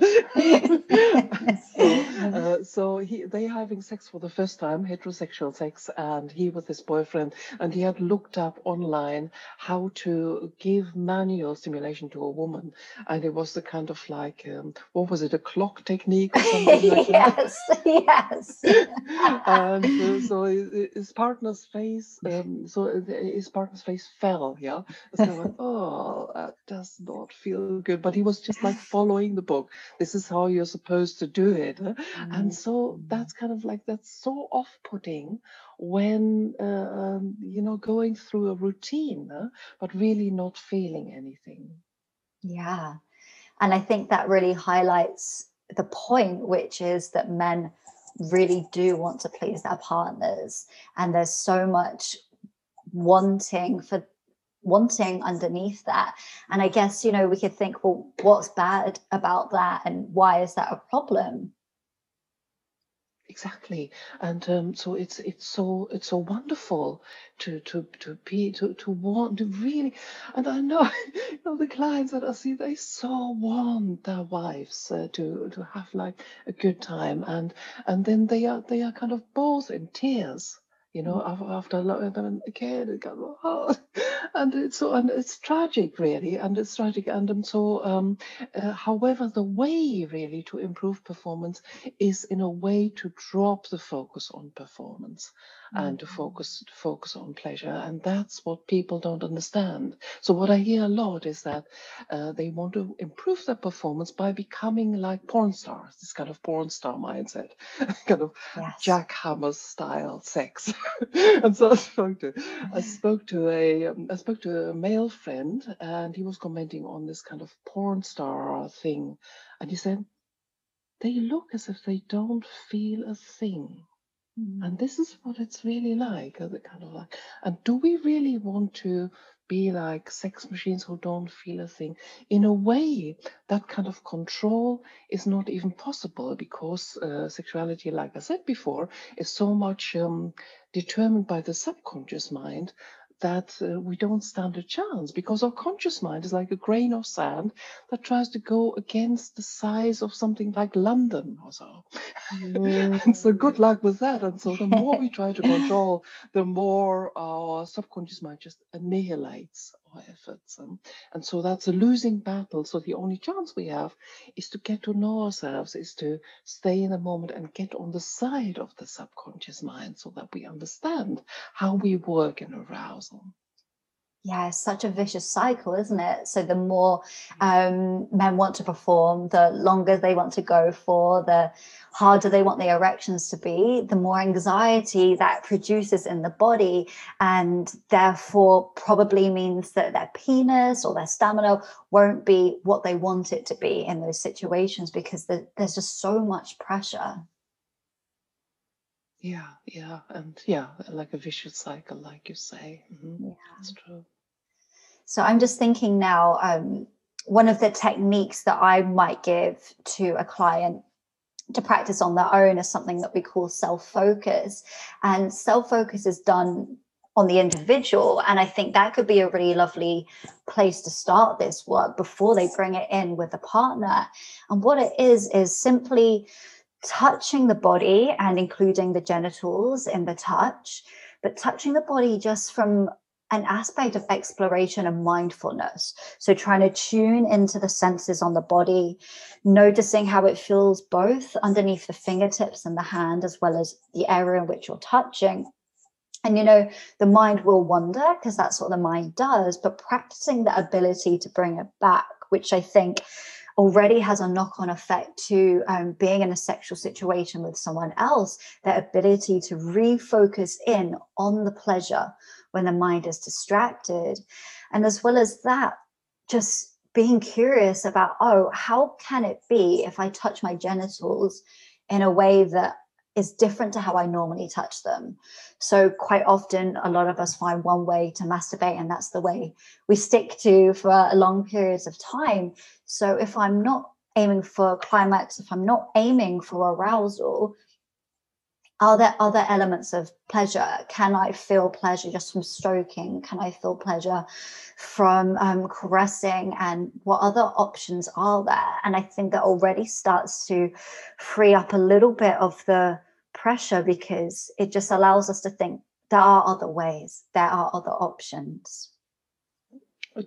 uh, 2.20 2.64
so 2.64 2.98
he, 2.98 3.24
they 3.26 3.46
are 3.46 3.50
having 3.50 3.82
sex 3.82 4.08
for 4.08 4.20
the 4.20 4.30
first 4.30 4.60
time, 4.60 4.86
heterosexual 4.86 5.56
sex, 5.56 5.90
and 5.98 6.32
he 6.32 6.50
with 6.50 6.68
his 6.68 6.82
boyfriend, 6.82 7.34
and 7.60 7.74
he 7.74 7.82
had 7.82 8.00
looked 8.00 8.38
up 8.38 8.60
online 8.66 9.32
how 9.58 9.92
to 9.96 10.52
give 10.60 10.96
manual 10.96 11.56
stimulation 11.56 12.10
to 12.10 12.24
a 12.24 12.30
woman, 12.30 12.74
and 13.08 13.26
it 13.26 13.34
was 13.34 13.54
the 13.54 13.62
kind 13.62 13.90
of 13.90 14.10
like 14.10 14.48
um, 14.48 14.74
what 14.94 15.10
was 15.10 15.22
it, 15.22 15.34
a 15.34 15.40
clock 15.40 15.84
technique 15.86 16.36
or 16.36 16.44
something 16.44 16.90
like 16.90 17.10
yes, 17.10 17.60
that? 17.70 17.82
Yes, 17.86 18.60
yes. 18.64 18.88
and 19.46 19.86
uh, 19.86 20.22
so 20.22 20.44
his 20.44 21.12
partner's 21.14 21.66
face, 21.66 22.20
um, 22.26 22.68
so 22.68 23.02
his 23.02 23.50
partner's 23.50 23.82
face 23.82 24.10
fell. 24.20 24.58
Yeah, 24.60 24.82
so 25.16 25.24
like, 25.24 25.54
oh, 25.60 26.32
that 26.36 26.56
does 26.68 26.96
not 27.00 27.34
feel 27.34 27.80
good. 27.80 28.02
But 28.02 28.16
he 28.16 28.22
was 28.22 28.42
just 28.42 28.64
like 28.64 28.78
following 28.78 29.29
the 29.36 29.42
book. 29.42 29.72
This 30.00 30.16
is 30.16 30.28
how 30.28 30.48
you're 30.48 30.66
supposed 30.66 31.20
to 31.20 31.28
do 31.28 31.52
it. 31.52 31.78
Mm-hmm. 31.78 32.32
And 32.32 32.54
so 32.54 33.00
that's 33.08 33.34
kind 33.34 33.52
of 33.52 33.66
like, 33.66 33.86
that's 33.86 34.10
so 34.10 34.48
off 34.52 34.70
putting 34.84 35.40
when, 35.78 36.56
uh, 36.60 36.64
um, 36.64 37.36
you 37.42 37.62
know, 37.62 37.78
going 37.78 38.16
through 38.16 38.50
a 38.50 38.56
routine, 38.56 39.32
uh, 39.32 39.50
but 39.80 39.94
really 39.96 40.30
not 40.30 40.58
feeling 40.58 41.14
anything. 41.16 41.70
Yeah. 42.42 42.96
And 43.62 43.74
I 43.74 43.80
think 43.80 44.10
that 44.10 44.30
really 44.30 44.54
highlights 44.54 45.48
the 45.76 45.84
point, 45.84 46.48
which 46.48 46.82
is 46.82 47.12
that 47.12 47.30
men 47.30 47.72
really 48.32 48.68
do 48.72 48.96
want 48.96 49.22
to 49.22 49.30
please 49.30 49.64
their 49.64 49.78
partners. 49.78 50.66
And 50.98 51.14
there's 51.14 51.34
so 51.34 51.68
much 51.68 52.18
wanting 52.92 53.82
for 53.82 54.08
wanting 54.62 55.24
underneath 55.24 55.84
that. 55.86 56.16
And 56.50 56.62
i 56.62 56.68
guess 56.68 57.06
you 57.06 57.12
know 57.12 57.28
we 57.28 57.40
could 57.40 57.54
think 57.54 57.84
well 57.84 58.12
what's 58.22 58.50
bad 58.50 59.00
about 59.12 59.52
that 59.52 59.84
and 59.86 60.14
why 60.14 60.42
is 60.42 60.56
that 60.56 60.72
a 60.72 60.82
problem? 60.90 61.54
Exactly. 63.30 63.92
And 64.22 64.50
um, 64.50 64.76
so 64.76 64.96
it's 64.96 65.20
it's 65.20 65.46
so 65.46 65.88
it's 65.92 66.08
so 66.08 66.18
wonderful 66.18 67.04
to 67.38 67.60
to 67.62 67.88
to 68.00 68.16
be 68.26 68.52
to 68.54 68.74
to 68.74 68.92
want 68.92 69.38
to 69.38 69.46
really 69.46 69.94
and 70.36 70.48
i 70.48 70.60
know 70.60 70.82
you 71.32 71.40
know 71.46 71.56
the 71.56 71.68
clients 71.68 72.12
that 72.12 72.24
i 72.24 72.32
see 72.34 72.56
they 72.56 72.76
so 72.76 73.30
want 73.30 74.04
their 74.04 74.24
wives 74.24 74.92
uh, 74.92 75.08
to 75.14 75.50
to 75.54 75.64
have 75.74 75.88
like 75.94 76.22
a 76.48 76.52
good 76.52 76.82
time. 76.82 77.24
And 77.28 77.54
and 77.86 78.04
then 78.04 78.26
they 78.26 78.48
are 78.48 78.64
they 78.68 78.82
are 78.82 78.92
kind 78.92 79.12
of 79.12 79.22
both 79.34 79.70
in 79.72 79.88
tears 79.94 80.60
you 81.00 81.06
know, 81.06 81.24
after 81.52 81.78
a 81.78 81.82
lot 81.82 82.04
of 82.04 82.14
them 82.14 82.42
again, 82.46 82.90
it 82.90 83.00
got 83.00 83.16
hard. 83.42 83.78
and 84.36 84.54
it's 84.54 84.80
so, 84.80 84.94
and 84.94 85.10
it's 85.10 85.40
tragic 85.40 85.98
really, 85.98 86.36
and 86.36 86.58
it's 86.58 86.76
tragic. 86.76 87.08
And 87.08 87.32
um, 87.32 87.42
so, 87.42 87.86
um, 87.86 88.18
uh, 88.54 88.74
however, 88.74 89.32
the 89.34 89.42
way 89.42 90.06
really 90.12 90.44
to 90.48 90.58
improve 90.58 91.06
performance 91.06 91.62
is 92.00 92.26
in 92.26 92.42
a 92.42 92.50
way 92.50 92.90
to 92.98 93.14
drop 93.16 93.70
the 93.70 93.78
focus 93.78 94.30
on 94.34 94.52
performance 94.54 95.32
and 95.74 96.00
to 96.00 96.06
mm-hmm. 96.06 96.16
focus 96.16 96.64
to 96.66 96.74
focus 96.74 97.16
on 97.16 97.34
pleasure 97.34 97.70
and 97.70 98.02
that's 98.02 98.44
what 98.46 98.68
people 98.68 99.00
don't 99.00 99.24
understand 99.24 99.96
so 100.22 100.34
what 100.34 100.50
i 100.50 100.58
hear 100.58 100.84
a 100.84 100.88
lot 100.88 101.26
is 101.26 101.44
that 101.44 101.66
uh, 102.10 102.32
they 102.32 102.50
want 102.50 102.74
to 102.74 102.96
improve 103.00 103.46
their 103.46 103.56
performance 103.56 104.12
by 104.12 104.32
becoming 104.32 104.94
like 104.94 105.28
porn 105.28 105.54
stars 105.54 105.96
this 106.02 106.14
kind 106.14 106.30
of 106.30 106.42
porn 106.42 106.70
star 106.70 106.96
mindset 106.96 107.50
kind 108.08 108.22
of 108.22 108.32
yes. 108.58 108.84
jackhammer 108.84 109.54
style 109.54 110.22
sex 110.22 110.74
and 111.14 111.56
so 111.56 111.72
i 111.72 111.76
spoke 111.76 112.20
to 112.20 112.34
i 112.74 112.82
spoke 112.82 113.26
to 113.28 113.50
a 113.50 113.88
um, 113.88 114.08
I 114.10 114.16
spoke 114.16 114.42
to 114.42 114.70
a 114.70 114.74
male 114.74 115.10
friend 115.10 115.64
and 115.80 116.16
he 116.16 116.24
was 116.24 116.38
commenting 116.38 116.86
on 116.86 117.06
this 117.06 117.22
kind 117.22 117.42
of 117.42 117.54
porn 117.66 118.04
star 118.04 118.70
thing 118.70 119.18
and 119.62 119.70
he 119.70 119.76
said 119.76 120.06
they 121.02 121.14
look 121.14 121.48
as 121.54 121.70
if 121.70 121.84
they 121.86 122.02
don't 122.08 122.46
feel 122.70 123.10
a 123.10 123.16
thing 123.16 123.84
Mm. 124.40 124.66
And 124.66 124.78
this 124.78 125.00
is 125.00 125.18
what 125.24 125.40
it's 125.40 125.66
really 125.66 125.96
like, 125.96 126.38
the 126.38 126.60
kind 126.60 126.84
of 126.84 126.94
like, 126.94 127.16
and 127.44 127.58
do 127.64 127.76
we 127.76 127.98
really 127.98 128.38
want 128.38 128.74
to 128.76 129.10
be 129.50 129.72
like 129.72 130.10
sex 130.10 130.50
machines 130.50 130.84
who 130.84 130.98
don't 130.98 131.30
feel 131.30 131.60
a 131.60 131.68
thing? 131.68 131.98
In 132.30 132.46
a 132.46 132.54
way, 132.54 133.18
that 133.50 133.68
kind 133.68 133.90
of 133.90 134.04
control 134.06 134.82
is 135.10 135.28
not 135.28 135.50
even 135.50 135.72
possible 135.72 136.36
because 136.38 136.96
uh, 136.98 137.28
sexuality, 137.28 137.92
like 137.92 138.16
I 138.16 138.20
said 138.20 138.46
before, 138.46 138.88
is 139.18 139.30
so 139.30 139.54
much 139.54 139.98
um, 139.98 140.34
determined 140.72 141.28
by 141.28 141.42
the 141.42 141.54
subconscious 141.54 142.32
mind 142.32 142.72
that 143.22 143.56
uh, 143.62 143.80
we 143.80 143.96
don't 143.96 144.24
stand 144.24 144.58
a 144.58 144.64
chance 144.64 145.12
because 145.12 145.44
our 145.44 145.52
conscious 145.52 146.02
mind 146.02 146.26
is 146.26 146.34
like 146.34 146.52
a 146.52 146.56
grain 146.56 146.94
of 146.94 147.06
sand 147.06 147.52
that 147.90 148.04
tries 148.04 148.30
to 148.30 148.40
go 148.40 148.74
against 148.78 149.36
the 149.36 149.42
size 149.42 150.02
of 150.02 150.14
something 150.14 150.52
like 150.54 150.76
London 150.76 151.38
or 151.44 151.52
so. 151.52 151.84
Mm. 152.34 153.02
and 153.06 153.18
so 153.18 153.32
good 153.34 153.60
luck 153.60 153.84
with 153.84 154.00
that. 154.00 154.24
And 154.24 154.40
so 154.40 154.56
the 154.56 154.68
more 154.68 154.98
we 154.98 155.10
try 155.10 155.34
to 155.34 155.42
control, 155.54 156.04
the 156.34 156.46
more 156.46 157.12
our 157.18 157.66
subconscious 157.66 158.22
mind 158.22 158.40
just 158.40 158.64
annihilates 158.74 159.74
our 159.96 160.04
efforts. 160.10 160.58
And, 160.60 160.80
and 161.14 161.24
so 161.24 161.42
that's 161.42 161.68
a 161.68 161.72
losing 161.72 162.20
battle. 162.20 162.66
So 162.66 162.80
the 162.80 162.96
only 162.96 163.18
chance 163.18 163.56
we 163.56 163.68
have 163.68 163.96
is 164.36 164.50
to 164.50 164.58
get 164.58 164.84
to 164.84 164.94
know 164.94 165.24
ourselves, 165.24 165.76
is 165.76 165.94
to 165.96 166.20
stay 166.46 166.84
in 166.84 166.92
the 166.92 166.98
moment 166.98 167.32
and 167.32 167.54
get 167.54 167.76
on 167.76 167.92
the 167.92 168.00
side 168.00 168.60
of 168.60 168.76
the 168.78 168.88
subconscious 168.88 169.64
mind 169.64 169.98
so 169.98 170.12
that 170.16 170.30
we 170.34 170.46
understand 170.46 171.22
how 171.54 171.76
we 171.76 171.96
work 171.96 172.42
in 172.42 172.54
arousal 172.54 173.24
yeah 174.24 174.48
it's 174.48 174.60
such 174.60 174.84
a 174.84 174.90
vicious 174.90 175.30
cycle 175.30 175.74
isn't 175.74 176.00
it? 176.00 176.28
So 176.28 176.44
the 176.44 176.56
more 176.56 177.02
um, 177.40 178.08
men 178.12 178.38
want 178.38 178.56
to 178.56 178.64
perform 178.64 179.30
the 179.30 179.52
longer 179.52 179.98
they 179.98 180.14
want 180.14 180.34
to 180.34 180.42
go 180.42 180.72
for 180.72 181.24
the 181.24 181.52
harder 181.92 182.30
they 182.30 182.44
want 182.44 182.60
the 182.60 182.70
erections 182.70 183.30
to 183.30 183.38
be 183.38 183.82
the 183.90 183.96
more 183.96 184.20
anxiety 184.20 185.16
that 185.16 185.44
produces 185.44 186.06
in 186.06 186.22
the 186.22 186.30
body 186.30 186.88
and 187.20 187.74
therefore 187.90 188.70
probably 188.76 189.30
means 189.30 189.72
that 189.72 189.94
their 189.94 190.10
penis 190.14 190.86
or 190.86 190.94
their 190.94 191.08
stamina 191.08 191.62
won't 191.92 192.26
be 192.26 192.58
what 192.64 192.84
they 192.84 192.96
want 192.96 193.32
it 193.32 193.46
to 193.46 193.56
be 193.56 193.86
in 193.86 194.02
those 194.02 194.20
situations 194.20 194.92
because 194.92 195.26
the, 195.26 195.48
there's 195.58 195.76
just 195.76 196.00
so 196.00 196.20
much 196.20 196.60
pressure 196.60 197.16
yeah, 199.22 199.48
yeah, 199.66 200.00
and 200.10 200.40
yeah, 200.46 200.68
like 200.90 201.14
a 201.14 201.18
vicious 201.18 201.58
cycle, 201.58 201.98
like 201.98 202.30
you 202.30 202.36
say. 202.36 202.84
Mm-hmm. 202.94 203.28
Yeah. 203.28 203.34
That's 203.58 203.74
true. 203.74 204.06
So 205.06 205.22
I'm 205.22 205.40
just 205.40 205.60
thinking 205.60 206.00
now, 206.00 206.38
um, 206.42 206.88
one 207.26 207.50
of 207.50 207.60
the 207.60 207.72
techniques 207.72 208.44
that 208.44 208.60
I 208.62 208.82
might 208.82 209.24
give 209.24 209.58
to 209.98 210.16
a 210.18 210.24
client 210.24 210.84
to 211.54 211.62
practice 211.62 212.02
on 212.02 212.16
their 212.16 212.34
own 212.34 212.58
is 212.58 212.70
something 212.70 213.02
that 213.02 213.14
we 213.14 213.22
call 213.22 213.50
self 213.50 213.88
focus. 213.88 214.64
And 215.04 215.34
self 215.34 215.70
focus 215.70 216.06
is 216.06 216.20
done 216.20 216.78
on 217.16 217.28
the 217.28 217.40
individual. 217.40 218.22
And 218.26 218.40
I 218.40 218.46
think 218.46 218.74
that 218.74 218.94
could 218.94 219.08
be 219.08 219.20
a 219.20 219.30
really 219.30 219.54
lovely 219.54 220.08
place 220.48 220.82
to 220.82 220.90
start 220.90 221.40
this 221.40 221.68
work 221.68 221.98
before 221.98 222.36
they 222.36 222.50
bring 222.56 222.76
it 222.76 222.88
in 222.92 223.18
with 223.18 223.34
a 223.34 223.40
partner. 223.40 224.08
And 224.50 224.64
what 224.64 224.78
it 224.78 224.94
is, 224.98 225.30
is 225.32 225.58
simply 225.58 226.28
touching 226.86 227.48
the 227.48 227.56
body 227.56 228.16
and 228.20 228.40
including 228.40 228.94
the 228.94 229.02
genitals 229.02 229.88
in 229.88 230.06
the 230.06 230.16
touch, 230.16 230.84
but 231.22 231.38
touching 231.38 231.74
the 231.74 231.82
body 231.82 232.18
just 232.18 232.54
from 232.54 232.90
an 233.32 233.46
aspect 233.48 233.96
of 233.96 234.06
exploration 234.10 234.88
and 234.88 235.04
mindfulness. 235.04 235.94
So, 236.18 236.34
trying 236.34 236.62
to 236.62 236.70
tune 236.70 237.32
into 237.32 237.60
the 237.60 237.70
senses 237.70 238.22
on 238.22 238.34
the 238.34 238.42
body, 238.42 238.98
noticing 239.44 240.06
how 240.06 240.26
it 240.26 240.38
feels 240.38 240.82
both 240.82 241.36
underneath 241.44 241.86
the 241.88 241.94
fingertips 241.94 242.66
and 242.66 242.76
the 242.76 242.82
hand, 242.82 243.24
as 243.24 243.38
well 243.42 243.60
as 243.60 243.76
the 243.94 244.08
area 244.08 244.42
in 244.42 244.48
which 244.48 244.68
you're 244.68 244.78
touching. 244.78 245.46
And 246.24 246.38
you 246.38 246.44
know, 246.44 246.70
the 247.00 247.06
mind 247.06 247.46
will 247.46 247.64
wander 247.64 248.16
because 248.20 248.36
that's 248.36 248.60
what 248.60 248.72
the 248.72 248.78
mind 248.78 249.16
does, 249.16 249.58
but 249.58 249.78
practicing 249.78 250.44
the 250.44 250.58
ability 250.58 251.18
to 251.20 251.30
bring 251.30 251.58
it 251.58 251.68
back, 251.80 252.08
which 252.30 252.52
I 252.52 252.62
think 252.62 253.02
already 253.60 254.00
has 254.00 254.22
a 254.22 254.28
knock 254.28 254.58
on 254.58 254.70
effect 254.70 255.22
to 255.28 255.62
um, 255.68 255.92
being 256.00 256.22
in 256.22 256.32
a 256.32 256.36
sexual 256.38 256.78
situation 256.78 257.44
with 257.44 257.58
someone 257.58 257.94
else, 257.98 258.38
their 258.64 258.80
ability 258.80 259.42
to 259.42 259.56
refocus 259.56 260.54
in 260.66 260.96
on 261.18 261.44
the 261.44 261.52
pleasure 261.52 262.08
when 262.52 262.64
the 262.64 262.72
mind 262.72 263.06
is 263.06 263.20
distracted. 263.20 264.18
And 264.72 264.86
as 264.86 265.04
well 265.04 265.18
as 265.18 265.42
that, 265.42 265.74
just 266.30 266.78
being 266.94 267.20
curious 267.20 267.84
about, 267.84 268.12
oh, 268.22 268.50
how 268.54 268.96
can 268.98 269.26
it 269.26 269.42
be 269.50 269.84
if 269.86 270.00
I 270.00 270.10
touch 270.10 270.42
my 270.42 270.56
genitals 270.56 271.42
in 271.90 272.02
a 272.02 272.10
way 272.10 272.46
that 272.46 272.76
is 273.16 273.34
different 273.34 273.74
to 273.74 273.80
how 273.80 273.96
I 273.96 274.06
normally 274.06 274.50
touch 274.50 274.84
them. 274.84 275.18
So, 275.60 275.90
quite 275.90 276.24
often, 276.26 276.78
a 276.84 276.90
lot 276.90 277.08
of 277.08 277.20
us 277.20 277.36
find 277.36 277.64
one 277.64 277.86
way 277.86 278.14
to 278.16 278.24
masturbate, 278.24 278.80
and 278.80 278.90
that's 278.90 279.10
the 279.10 279.22
way 279.22 279.54
we 279.88 279.96
stick 279.96 280.38
to 280.40 280.74
for 280.74 281.10
long 281.14 281.46
periods 281.46 281.88
of 281.88 281.98
time. 282.00 282.54
So, 282.86 283.16
if 283.16 283.38
I'm 283.38 283.62
not 283.62 283.92
aiming 284.16 284.44
for 284.44 284.78
climax, 284.78 285.40
if 285.40 285.52
I'm 285.52 285.66
not 285.66 285.90
aiming 285.96 286.42
for 286.42 286.74
arousal, 286.74 287.56
are 288.82 288.98
there 288.98 289.16
other 289.20 289.46
elements 289.50 289.94
of 289.94 290.12
pleasure? 290.30 290.68
Can 290.88 291.16
I 291.16 291.32
feel 291.32 291.70
pleasure 291.70 292.12
just 292.12 292.32
from 292.32 292.44
stroking? 292.44 293.22
Can 293.22 293.40
I 293.40 293.52
feel 293.52 293.76
pleasure 293.76 294.26
from 294.78 295.38
um, 295.38 295.68
caressing? 295.68 296.54
And 296.60 296.92
what 297.04 297.20
other 297.20 297.42
options 297.42 298.08
are 298.16 298.44
there? 298.46 298.74
And 298.84 298.96
I 298.96 299.02
think 299.02 299.34
that 299.34 299.44
already 299.44 299.86
starts 299.86 300.46
to 300.48 300.72
free 301.18 301.54
up 301.54 301.74
a 301.74 301.78
little 301.78 302.14
bit 302.14 302.36
of 302.36 302.64
the 302.66 303.00
pressure 303.34 303.84
because 303.84 304.52
it 304.58 304.72
just 304.72 304.92
allows 304.92 305.30
us 305.30 305.42
to 305.42 305.50
think 305.50 305.82
there 306.10 306.20
are 306.20 306.48
other 306.48 306.68
ways, 306.68 307.24
there 307.34 307.44
are 307.44 307.70
other 307.74 307.92
options. 307.92 308.90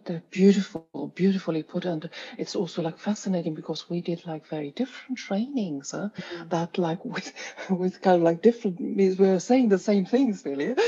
They're 0.05 0.23
beautiful, 0.31 1.13
beautifully 1.15 1.63
put, 1.63 1.85
and 1.85 2.09
it's 2.39 2.57
also 2.57 2.83
like 2.83 2.99
fascinating 2.99 3.55
because 3.55 3.89
we 3.91 4.01
did 4.01 4.27
like 4.27 4.47
very 4.47 4.71
different 4.71 5.19
trainings. 5.19 5.91
Huh? 5.93 6.09
Mm. 6.17 6.51
That 6.51 6.79
like 6.79 7.05
with 7.15 7.33
with 7.71 8.01
kind 8.01 8.17
of 8.17 8.23
like 8.23 8.43
different 8.43 8.81
means 8.81 9.19
we 9.19 9.29
are 9.29 9.41
saying 9.41 9.69
the 9.69 9.79
same 9.79 10.05
things 10.07 10.43
really. 10.45 10.75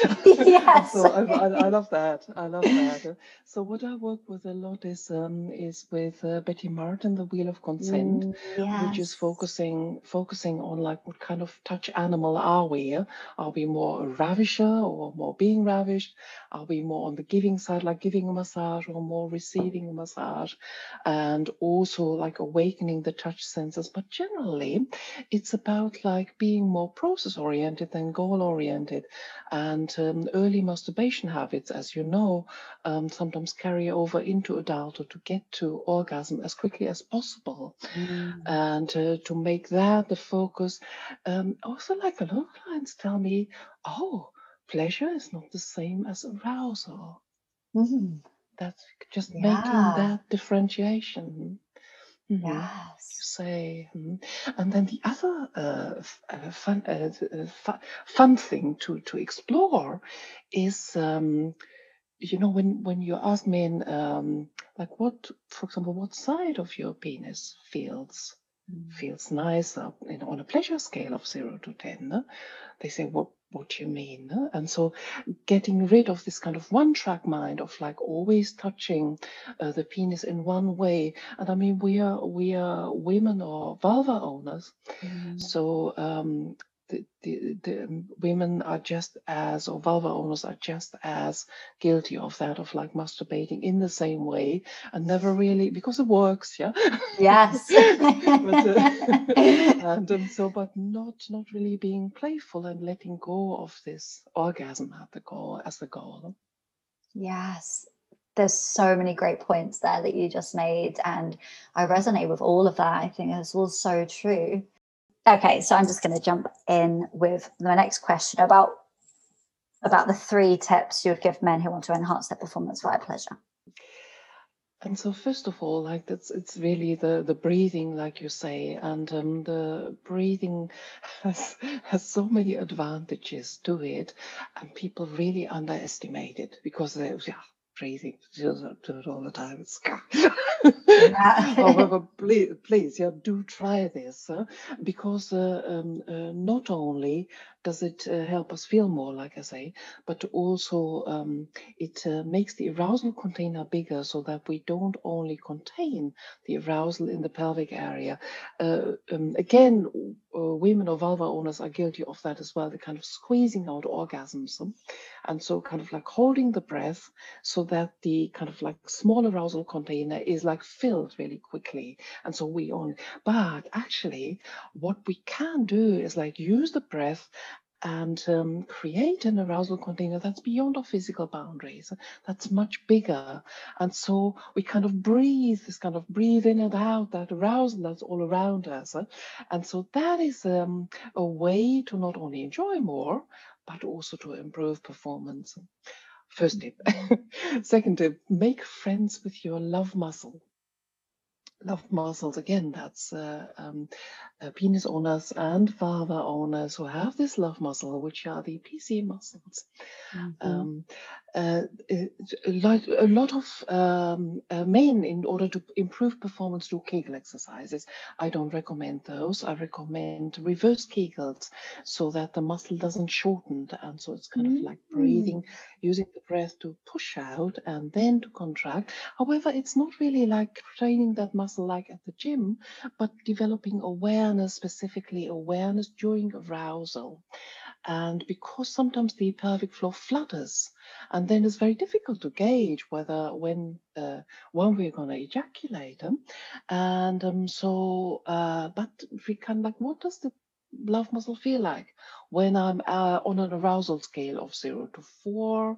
Yes. 0.54 0.92
so 0.92 1.10
I, 1.10 1.22
I, 1.24 1.46
I, 1.66 1.68
love 1.68 1.90
that. 1.90 2.26
I 2.36 2.46
love 2.46 2.62
that. 2.62 3.16
So 3.44 3.62
what 3.62 3.84
I 3.84 3.94
work 3.96 4.20
with 4.28 4.44
a 4.46 4.52
lot 4.52 4.84
is 4.84 5.10
um 5.10 5.50
is 5.52 5.86
with 5.90 6.24
uh, 6.24 6.40
Betty 6.40 6.68
Martin, 6.68 7.14
the 7.14 7.24
Wheel 7.24 7.48
of 7.48 7.62
Consent, 7.62 8.24
mm, 8.24 8.34
yes. 8.56 8.86
which 8.86 8.98
is 8.98 9.14
focusing 9.14 10.00
focusing 10.02 10.60
on 10.60 10.78
like 10.78 11.06
what 11.06 11.18
kind 11.18 11.42
of 11.42 11.58
touch 11.64 11.90
animal 11.94 12.36
are 12.36 12.66
we? 12.66 12.98
Are 13.38 13.50
we 13.50 13.66
more 13.66 14.04
a 14.04 14.08
ravisher 14.08 14.64
or 14.64 15.12
more 15.14 15.34
being 15.34 15.64
ravished? 15.64 16.14
Are 16.52 16.64
we 16.64 16.82
more 16.82 17.08
on 17.08 17.14
the 17.14 17.22
giving 17.22 17.58
side, 17.58 17.82
like 17.82 18.00
giving 18.00 18.28
a 18.28 18.32
massage? 18.32 18.86
Or 18.94 19.02
more 19.02 19.28
receiving 19.28 19.94
massage 19.94 20.54
and 21.04 21.50
also 21.60 22.04
like 22.04 22.38
awakening 22.38 23.02
the 23.02 23.12
touch 23.12 23.44
senses. 23.44 23.88
But 23.88 24.08
generally, 24.08 24.86
it's 25.30 25.54
about 25.54 26.04
like 26.04 26.38
being 26.38 26.66
more 26.66 26.90
process 26.90 27.36
oriented 27.38 27.92
than 27.92 28.12
goal 28.12 28.42
oriented. 28.42 29.04
And 29.50 29.94
um, 29.98 30.28
early 30.34 30.62
masturbation 30.62 31.28
habits, 31.28 31.70
as 31.70 31.94
you 31.94 32.04
know, 32.04 32.46
um, 32.84 33.08
sometimes 33.08 33.52
carry 33.52 33.90
over 33.90 34.20
into 34.20 34.58
adulthood 34.58 35.10
to 35.10 35.18
get 35.24 35.50
to 35.52 35.76
orgasm 35.86 36.40
as 36.42 36.54
quickly 36.54 36.88
as 36.88 37.02
possible. 37.02 37.76
Mm. 37.94 38.42
And 38.46 38.96
uh, 38.96 39.16
to 39.24 39.34
make 39.34 39.68
that 39.68 40.08
the 40.08 40.16
focus, 40.16 40.80
um, 41.26 41.56
also 41.62 41.94
like 41.96 42.20
a 42.20 42.24
lot 42.24 42.46
of 42.48 42.62
clients 42.62 42.94
tell 42.94 43.18
me, 43.18 43.48
oh, 43.84 44.30
pleasure 44.68 45.10
is 45.10 45.32
not 45.32 45.50
the 45.52 45.58
same 45.58 46.06
as 46.06 46.24
arousal. 46.24 47.22
Mm-hmm. 47.76 48.16
That's 48.58 48.84
just 49.10 49.30
yeah. 49.34 49.40
making 49.42 49.72
that 49.72 50.28
differentiation. 50.28 51.58
Mm-hmm. 52.30 52.46
Yes. 52.46 53.18
Say, 53.20 53.90
mm-hmm. 53.96 54.16
and 54.60 54.72
then 54.72 54.86
the 54.86 55.00
other 55.02 55.48
uh, 55.56 56.02
uh, 56.30 56.50
fun, 56.50 56.82
uh, 56.86 57.10
uh 57.32 57.78
fun 58.06 58.36
thing 58.36 58.76
to 58.80 59.00
to 59.00 59.18
explore 59.18 60.00
is, 60.52 60.94
um, 60.94 61.54
you 62.18 62.38
know, 62.38 62.50
when 62.50 62.82
when 62.82 63.02
you 63.02 63.18
ask 63.20 63.46
men, 63.46 63.82
um, 63.88 64.48
like 64.78 65.00
what, 65.00 65.30
for 65.48 65.66
example, 65.66 65.94
what 65.94 66.14
side 66.14 66.58
of 66.58 66.78
your 66.78 66.94
penis 66.94 67.56
feels 67.70 68.36
mm. 68.36 68.43
Feels 68.90 69.30
nice 69.30 69.76
uh, 69.76 69.90
you 70.08 70.18
know, 70.18 70.30
on 70.30 70.40
a 70.40 70.44
pleasure 70.44 70.78
scale 70.78 71.14
of 71.14 71.26
zero 71.26 71.58
to 71.62 71.72
ten. 71.72 72.24
They 72.80 72.88
say, 72.88 73.04
what 73.04 73.28
what 73.54 73.78
you 73.78 73.86
mean. 73.86 74.30
And 74.52 74.68
so 74.68 74.94
getting 75.46 75.86
rid 75.86 76.08
of 76.08 76.24
this 76.24 76.38
kind 76.38 76.56
of 76.56 76.70
one 76.72 76.92
track 76.92 77.26
mind 77.26 77.60
of 77.60 77.80
like 77.80 78.02
always 78.02 78.52
touching 78.52 79.18
uh, 79.60 79.70
the 79.70 79.84
penis 79.84 80.24
in 80.24 80.44
one 80.44 80.76
way. 80.76 81.14
And 81.38 81.48
I 81.48 81.54
mean, 81.54 81.78
we 81.78 82.00
are, 82.00 82.24
we 82.26 82.54
are 82.56 82.92
women 82.92 83.40
or 83.40 83.78
vulva 83.80 84.12
owners. 84.12 84.72
Mm. 85.00 85.40
So 85.40 85.94
um, 85.96 86.56
the, 86.94 87.04
the, 87.22 87.56
the 87.62 88.04
women 88.20 88.62
are 88.62 88.78
just 88.78 89.16
as, 89.26 89.68
or 89.68 89.80
vulva 89.80 90.08
owners 90.08 90.44
are 90.44 90.56
just 90.60 90.94
as 91.02 91.46
guilty 91.80 92.16
of 92.16 92.36
that, 92.38 92.58
of 92.58 92.74
like 92.74 92.92
masturbating 92.92 93.62
in 93.62 93.78
the 93.78 93.88
same 93.88 94.24
way 94.24 94.62
and 94.92 95.06
never 95.06 95.32
really, 95.32 95.70
because 95.70 95.98
it 95.98 96.06
works, 96.06 96.58
yeah? 96.58 96.72
Yes. 97.18 97.66
but, 97.98 98.66
uh, 98.66 99.18
and 99.36 100.10
um, 100.10 100.28
so, 100.28 100.50
but 100.50 100.70
not, 100.76 101.14
not 101.30 101.46
really 101.52 101.76
being 101.76 102.10
playful 102.10 102.66
and 102.66 102.80
letting 102.80 103.18
go 103.20 103.56
of 103.56 103.78
this 103.84 104.22
orgasm 104.34 104.94
at 105.00 105.10
the 105.12 105.20
goal, 105.20 105.60
as 105.64 105.78
the 105.78 105.86
goal. 105.86 106.34
Yes, 107.14 107.86
there's 108.36 108.54
so 108.54 108.96
many 108.96 109.14
great 109.14 109.40
points 109.40 109.78
there 109.78 110.02
that 110.02 110.14
you 110.14 110.28
just 110.28 110.54
made 110.54 110.96
and 111.04 111.36
i 111.74 111.86
resonate 111.86 112.28
with 112.28 112.40
all 112.40 112.66
of 112.66 112.76
that 112.76 113.02
i 113.02 113.08
think 113.08 113.30
it's 113.32 113.54
all 113.54 113.68
so 113.68 114.04
true 114.04 114.62
Okay, 115.26 115.62
so 115.62 115.74
I'm 115.74 115.86
just 115.86 116.02
going 116.02 116.14
to 116.14 116.22
jump 116.22 116.48
in 116.68 117.08
with 117.12 117.50
the 117.58 117.74
next 117.74 117.98
question 118.00 118.40
about 118.40 118.70
about 119.82 120.06
the 120.06 120.14
three 120.14 120.56
tips 120.56 121.04
you 121.04 121.12
would 121.12 121.20
give 121.20 121.42
men 121.42 121.60
who 121.60 121.70
want 121.70 121.84
to 121.84 121.92
enhance 121.92 122.28
their 122.28 122.38
performance 122.38 122.82
via 122.82 122.98
pleasure. 122.98 123.38
And 124.82 124.98
so, 124.98 125.12
first 125.12 125.46
of 125.46 125.62
all, 125.62 125.82
like 125.82 126.04
that's 126.04 126.30
it's 126.30 126.58
really 126.58 126.94
the 126.94 127.22
the 127.26 127.34
breathing, 127.34 127.96
like 127.96 128.20
you 128.20 128.28
say, 128.28 128.74
and 128.74 129.10
um, 129.14 129.42
the 129.44 129.96
breathing 130.04 130.70
has 131.22 131.56
has 131.84 132.06
so 132.06 132.24
many 132.26 132.56
advantages 132.56 133.58
to 133.64 133.82
it, 133.82 134.12
and 134.56 134.74
people 134.74 135.06
really 135.06 135.48
underestimate 135.48 136.38
it 136.38 136.60
because 136.62 136.92
they 136.92 137.16
yeah 137.26 137.40
breathing 137.78 138.18
do 138.82 138.98
it 138.98 139.06
all 139.06 139.22
the 139.22 139.30
time. 139.30 139.58
It's 139.60 139.80
However, 141.56 142.00
please, 142.18 142.54
please, 142.62 142.98
yeah, 142.98 143.10
do 143.22 143.42
try 143.44 143.88
this 143.88 144.30
uh, 144.30 144.44
because 144.82 145.32
uh, 145.32 145.62
um, 145.66 146.02
uh, 146.08 146.32
not 146.32 146.70
only 146.70 147.28
does 147.64 147.82
it 147.82 148.06
uh, 148.06 148.24
help 148.24 148.52
us 148.52 148.64
feel 148.64 148.88
more, 148.88 149.12
like 149.12 149.36
I 149.36 149.40
say, 149.40 149.72
but 150.06 150.24
also 150.32 151.04
um, 151.06 151.48
it 151.78 152.06
uh, 152.06 152.22
makes 152.24 152.54
the 152.54 152.70
arousal 152.70 153.12
container 153.12 153.64
bigger 153.64 154.04
so 154.04 154.22
that 154.22 154.46
we 154.46 154.60
don't 154.66 154.96
only 155.02 155.36
contain 155.36 156.12
the 156.46 156.58
arousal 156.58 157.08
in 157.08 157.22
the 157.22 157.28
pelvic 157.28 157.72
area. 157.72 158.20
Uh, 158.60 158.92
um, 159.10 159.34
again, 159.38 159.86
uh, 160.36 160.54
women 160.54 160.88
or 160.88 160.98
vulva 160.98 161.24
owners 161.24 161.60
are 161.60 161.68
guilty 161.68 162.04
of 162.04 162.20
that 162.22 162.38
as 162.38 162.54
well, 162.54 162.70
the 162.70 162.78
kind 162.78 162.98
of 162.98 163.04
squeezing 163.04 163.66
out 163.68 163.84
orgasms. 163.84 164.60
And 165.26 165.42
so 165.42 165.60
kind 165.60 165.80
of 165.80 165.92
like 165.92 166.06
holding 166.06 166.52
the 166.52 166.60
breath 166.60 167.10
so 167.42 167.64
that 167.64 167.92
the 168.02 168.30
kind 168.34 168.50
of 168.50 168.60
like 168.60 168.76
small 168.88 169.26
arousal 169.26 169.64
container 169.64 170.18
is 170.18 170.44
like 170.44 170.62
filled 170.62 171.14
really 171.18 171.38
quickly. 171.38 171.98
And 172.24 172.34
so 172.34 172.46
we 172.46 172.72
on, 172.72 172.96
but 173.24 173.68
actually 173.72 174.40
what 174.74 174.98
we 175.06 175.14
can 175.24 175.64
do 175.64 175.94
is 175.94 176.16
like 176.16 176.38
use 176.38 176.72
the 176.72 176.80
breath 176.80 177.28
and 177.84 178.24
um, 178.28 178.62
create 178.62 179.26
an 179.26 179.38
arousal 179.38 179.76
container 179.76 180.18
that's 180.18 180.40
beyond 180.40 180.76
our 180.78 180.84
physical 180.84 181.26
boundaries, 181.26 181.92
that's 182.26 182.50
much 182.50 182.86
bigger. 182.86 183.42
And 183.78 183.94
so 183.94 184.36
we 184.54 184.62
kind 184.62 184.86
of 184.86 185.02
breathe, 185.02 185.60
this 185.66 185.78
kind 185.78 185.94
of 185.94 186.08
breathe 186.08 186.46
in 186.46 186.60
and 186.60 186.74
out, 186.74 187.12
that 187.12 187.30
arousal 187.30 187.82
that's 187.82 188.02
all 188.02 188.22
around 188.22 188.68
us. 188.68 188.96
And 189.50 189.66
so 189.66 189.86
that 189.92 190.18
is 190.20 190.44
um, 190.46 190.88
a 191.14 191.24
way 191.24 191.82
to 191.82 191.98
not 191.98 192.16
only 192.16 192.42
enjoy 192.42 192.80
more, 192.80 193.22
but 193.66 193.84
also 193.84 194.16
to 194.18 194.32
improve 194.32 194.82
performance. 194.82 195.58
First 196.28 196.62
tip. 196.62 196.80
Second 197.62 197.98
tip, 197.98 198.20
make 198.30 198.64
friends 198.64 199.22
with 199.22 199.44
your 199.44 199.60
love 199.60 199.94
muscle 199.94 200.40
love 201.64 201.82
muscles 201.90 202.36
again 202.36 202.72
that's 202.72 203.12
uh, 203.12 203.46
um, 203.56 203.88
uh, 204.40 204.50
penis 204.54 204.86
owners 204.86 205.32
and 205.32 205.70
vulva 205.70 206.14
owners 206.14 206.76
who 206.76 206.84
have 206.84 207.16
this 207.16 207.38
love 207.38 207.60
muscle 207.60 208.00
which 208.00 208.26
are 208.26 208.42
the 208.42 208.60
pc 208.60 209.04
muscles. 209.06 209.64
Mm-hmm. 210.14 210.46
um, 210.46 210.84
uh, 211.34 211.62
like 212.46 212.86
a 212.86 213.08
lot 213.08 213.32
of 213.34 213.64
um, 213.68 214.40
uh, 214.50 214.64
men 214.64 215.04
in 215.04 215.24
order 215.24 215.48
to 215.48 215.62
improve 215.76 216.20
performance 216.20 216.68
do 216.68 216.80
kegel 216.86 217.16
exercises. 217.16 217.86
I 218.20 218.28
don't 218.28 218.54
recommend 218.54 219.00
those. 219.04 219.42
I 219.42 219.54
recommend 219.54 220.38
reverse 220.40 220.86
kegels 220.86 221.50
so 221.82 222.12
that 222.12 222.34
the 222.34 222.40
muscle 222.40 222.76
doesn't 222.76 223.08
shorten 223.08 223.68
and 223.82 224.00
so 224.00 224.12
it's 224.12 224.28
kind 224.28 224.46
mm-hmm. 224.46 224.58
of 224.58 224.62
like 224.62 224.78
breathing 224.92 225.44
using 225.80 226.06
the 226.14 226.20
breath 226.28 226.56
to 226.60 226.76
push 226.86 227.18
out 227.18 227.58
and 227.66 227.90
then 227.92 228.20
to 228.20 228.28
contract. 228.30 228.92
However 229.18 229.50
it's 229.52 229.76
not 229.76 229.98
really 229.98 230.26
like 230.26 230.62
training 230.76 231.14
that 231.14 231.34
muscle 231.34 231.53
muscle 231.54 231.66
like 231.66 231.90
at 231.90 232.00
the 232.06 232.12
gym, 232.12 232.58
but 232.98 233.10
developing 233.24 233.80
awareness, 233.82 234.54
specifically 234.54 235.26
awareness 235.26 235.88
during 236.00 236.32
arousal. 236.34 237.22
And 237.86 238.24
because 238.26 238.74
sometimes 238.74 239.14
the 239.14 239.32
pelvic 239.32 239.74
floor 239.74 239.92
flutters, 239.92 240.70
and 241.10 241.28
then 241.28 241.44
it's 241.44 241.56
very 241.56 241.74
difficult 241.74 242.20
to 242.22 242.30
gauge 242.30 242.84
whether 242.90 243.34
when 243.34 243.78
uh, 243.96 244.20
when 244.52 244.76
we're 244.76 244.90
going 244.90 245.10
to 245.10 245.22
ejaculate. 245.22 246.02
Um, 246.02 246.18
and 246.68 247.24
um, 247.24 247.48
so, 247.48 248.22
uh, 248.26 248.68
but 248.74 248.90
we 249.28 249.34
can 249.34 249.62
like, 249.62 249.74
what 249.78 250.00
does 250.00 250.18
the 250.18 250.32
love 250.86 251.12
muscle 251.12 251.36
feel 251.36 251.60
like 251.60 251.86
when 252.30 252.56
I'm 252.56 252.80
uh, 252.86 253.20
on 253.24 253.38
an 253.38 253.52
arousal 253.52 254.00
scale 254.00 254.38
of 254.40 254.54
zero 254.54 254.88
to 254.94 255.02
four 255.22 255.76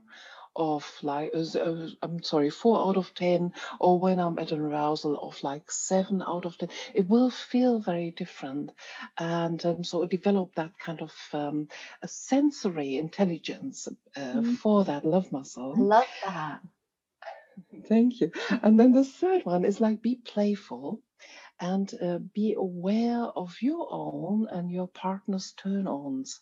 of 0.57 0.91
like 1.03 1.33
uh, 1.35 1.89
I'm 2.03 2.23
sorry, 2.23 2.51
four 2.51 2.89
out 2.89 2.97
of 2.97 3.15
ten, 3.15 3.53
or 3.79 3.99
when 3.99 4.19
I'm 4.19 4.39
at 4.39 4.53
an 4.53 4.61
arousal 4.61 5.19
of 5.19 5.43
like 5.43 5.71
seven 5.71 6.23
out 6.23 6.45
of 6.45 6.57
ten, 6.59 6.69
it 6.95 7.09
will 7.09 7.31
feel 7.31 7.79
very 7.79 8.11
different, 8.11 8.73
and 9.19 9.65
um, 9.65 9.85
so 9.85 10.07
develop 10.07 10.55
that 10.57 10.79
kind 10.79 11.03
of 11.03 11.13
um, 11.33 11.69
a 12.03 12.09
sensory 12.09 12.97
intelligence 12.97 13.89
uh, 14.17 14.21
mm. 14.21 14.57
for 14.57 14.85
that 14.85 15.05
love 15.05 15.31
muscle. 15.33 15.75
Love 15.77 16.07
that. 16.25 16.61
Thank 17.89 18.21
you. 18.21 18.33
And 18.63 18.79
then 18.79 18.93
the 18.93 19.05
third 19.05 19.45
one 19.45 19.65
is 19.65 19.81
like 19.81 20.03
be 20.03 20.17
playful 20.17 21.01
and 21.61 21.93
uh, 22.03 22.19
be 22.19 22.55
aware 22.55 23.23
of 23.23 23.57
your 23.61 23.89
own 23.91 24.47
and 24.51 24.71
your 24.71 24.89
partner's 24.89 25.53
turn 25.53 25.87
ons, 25.87 26.41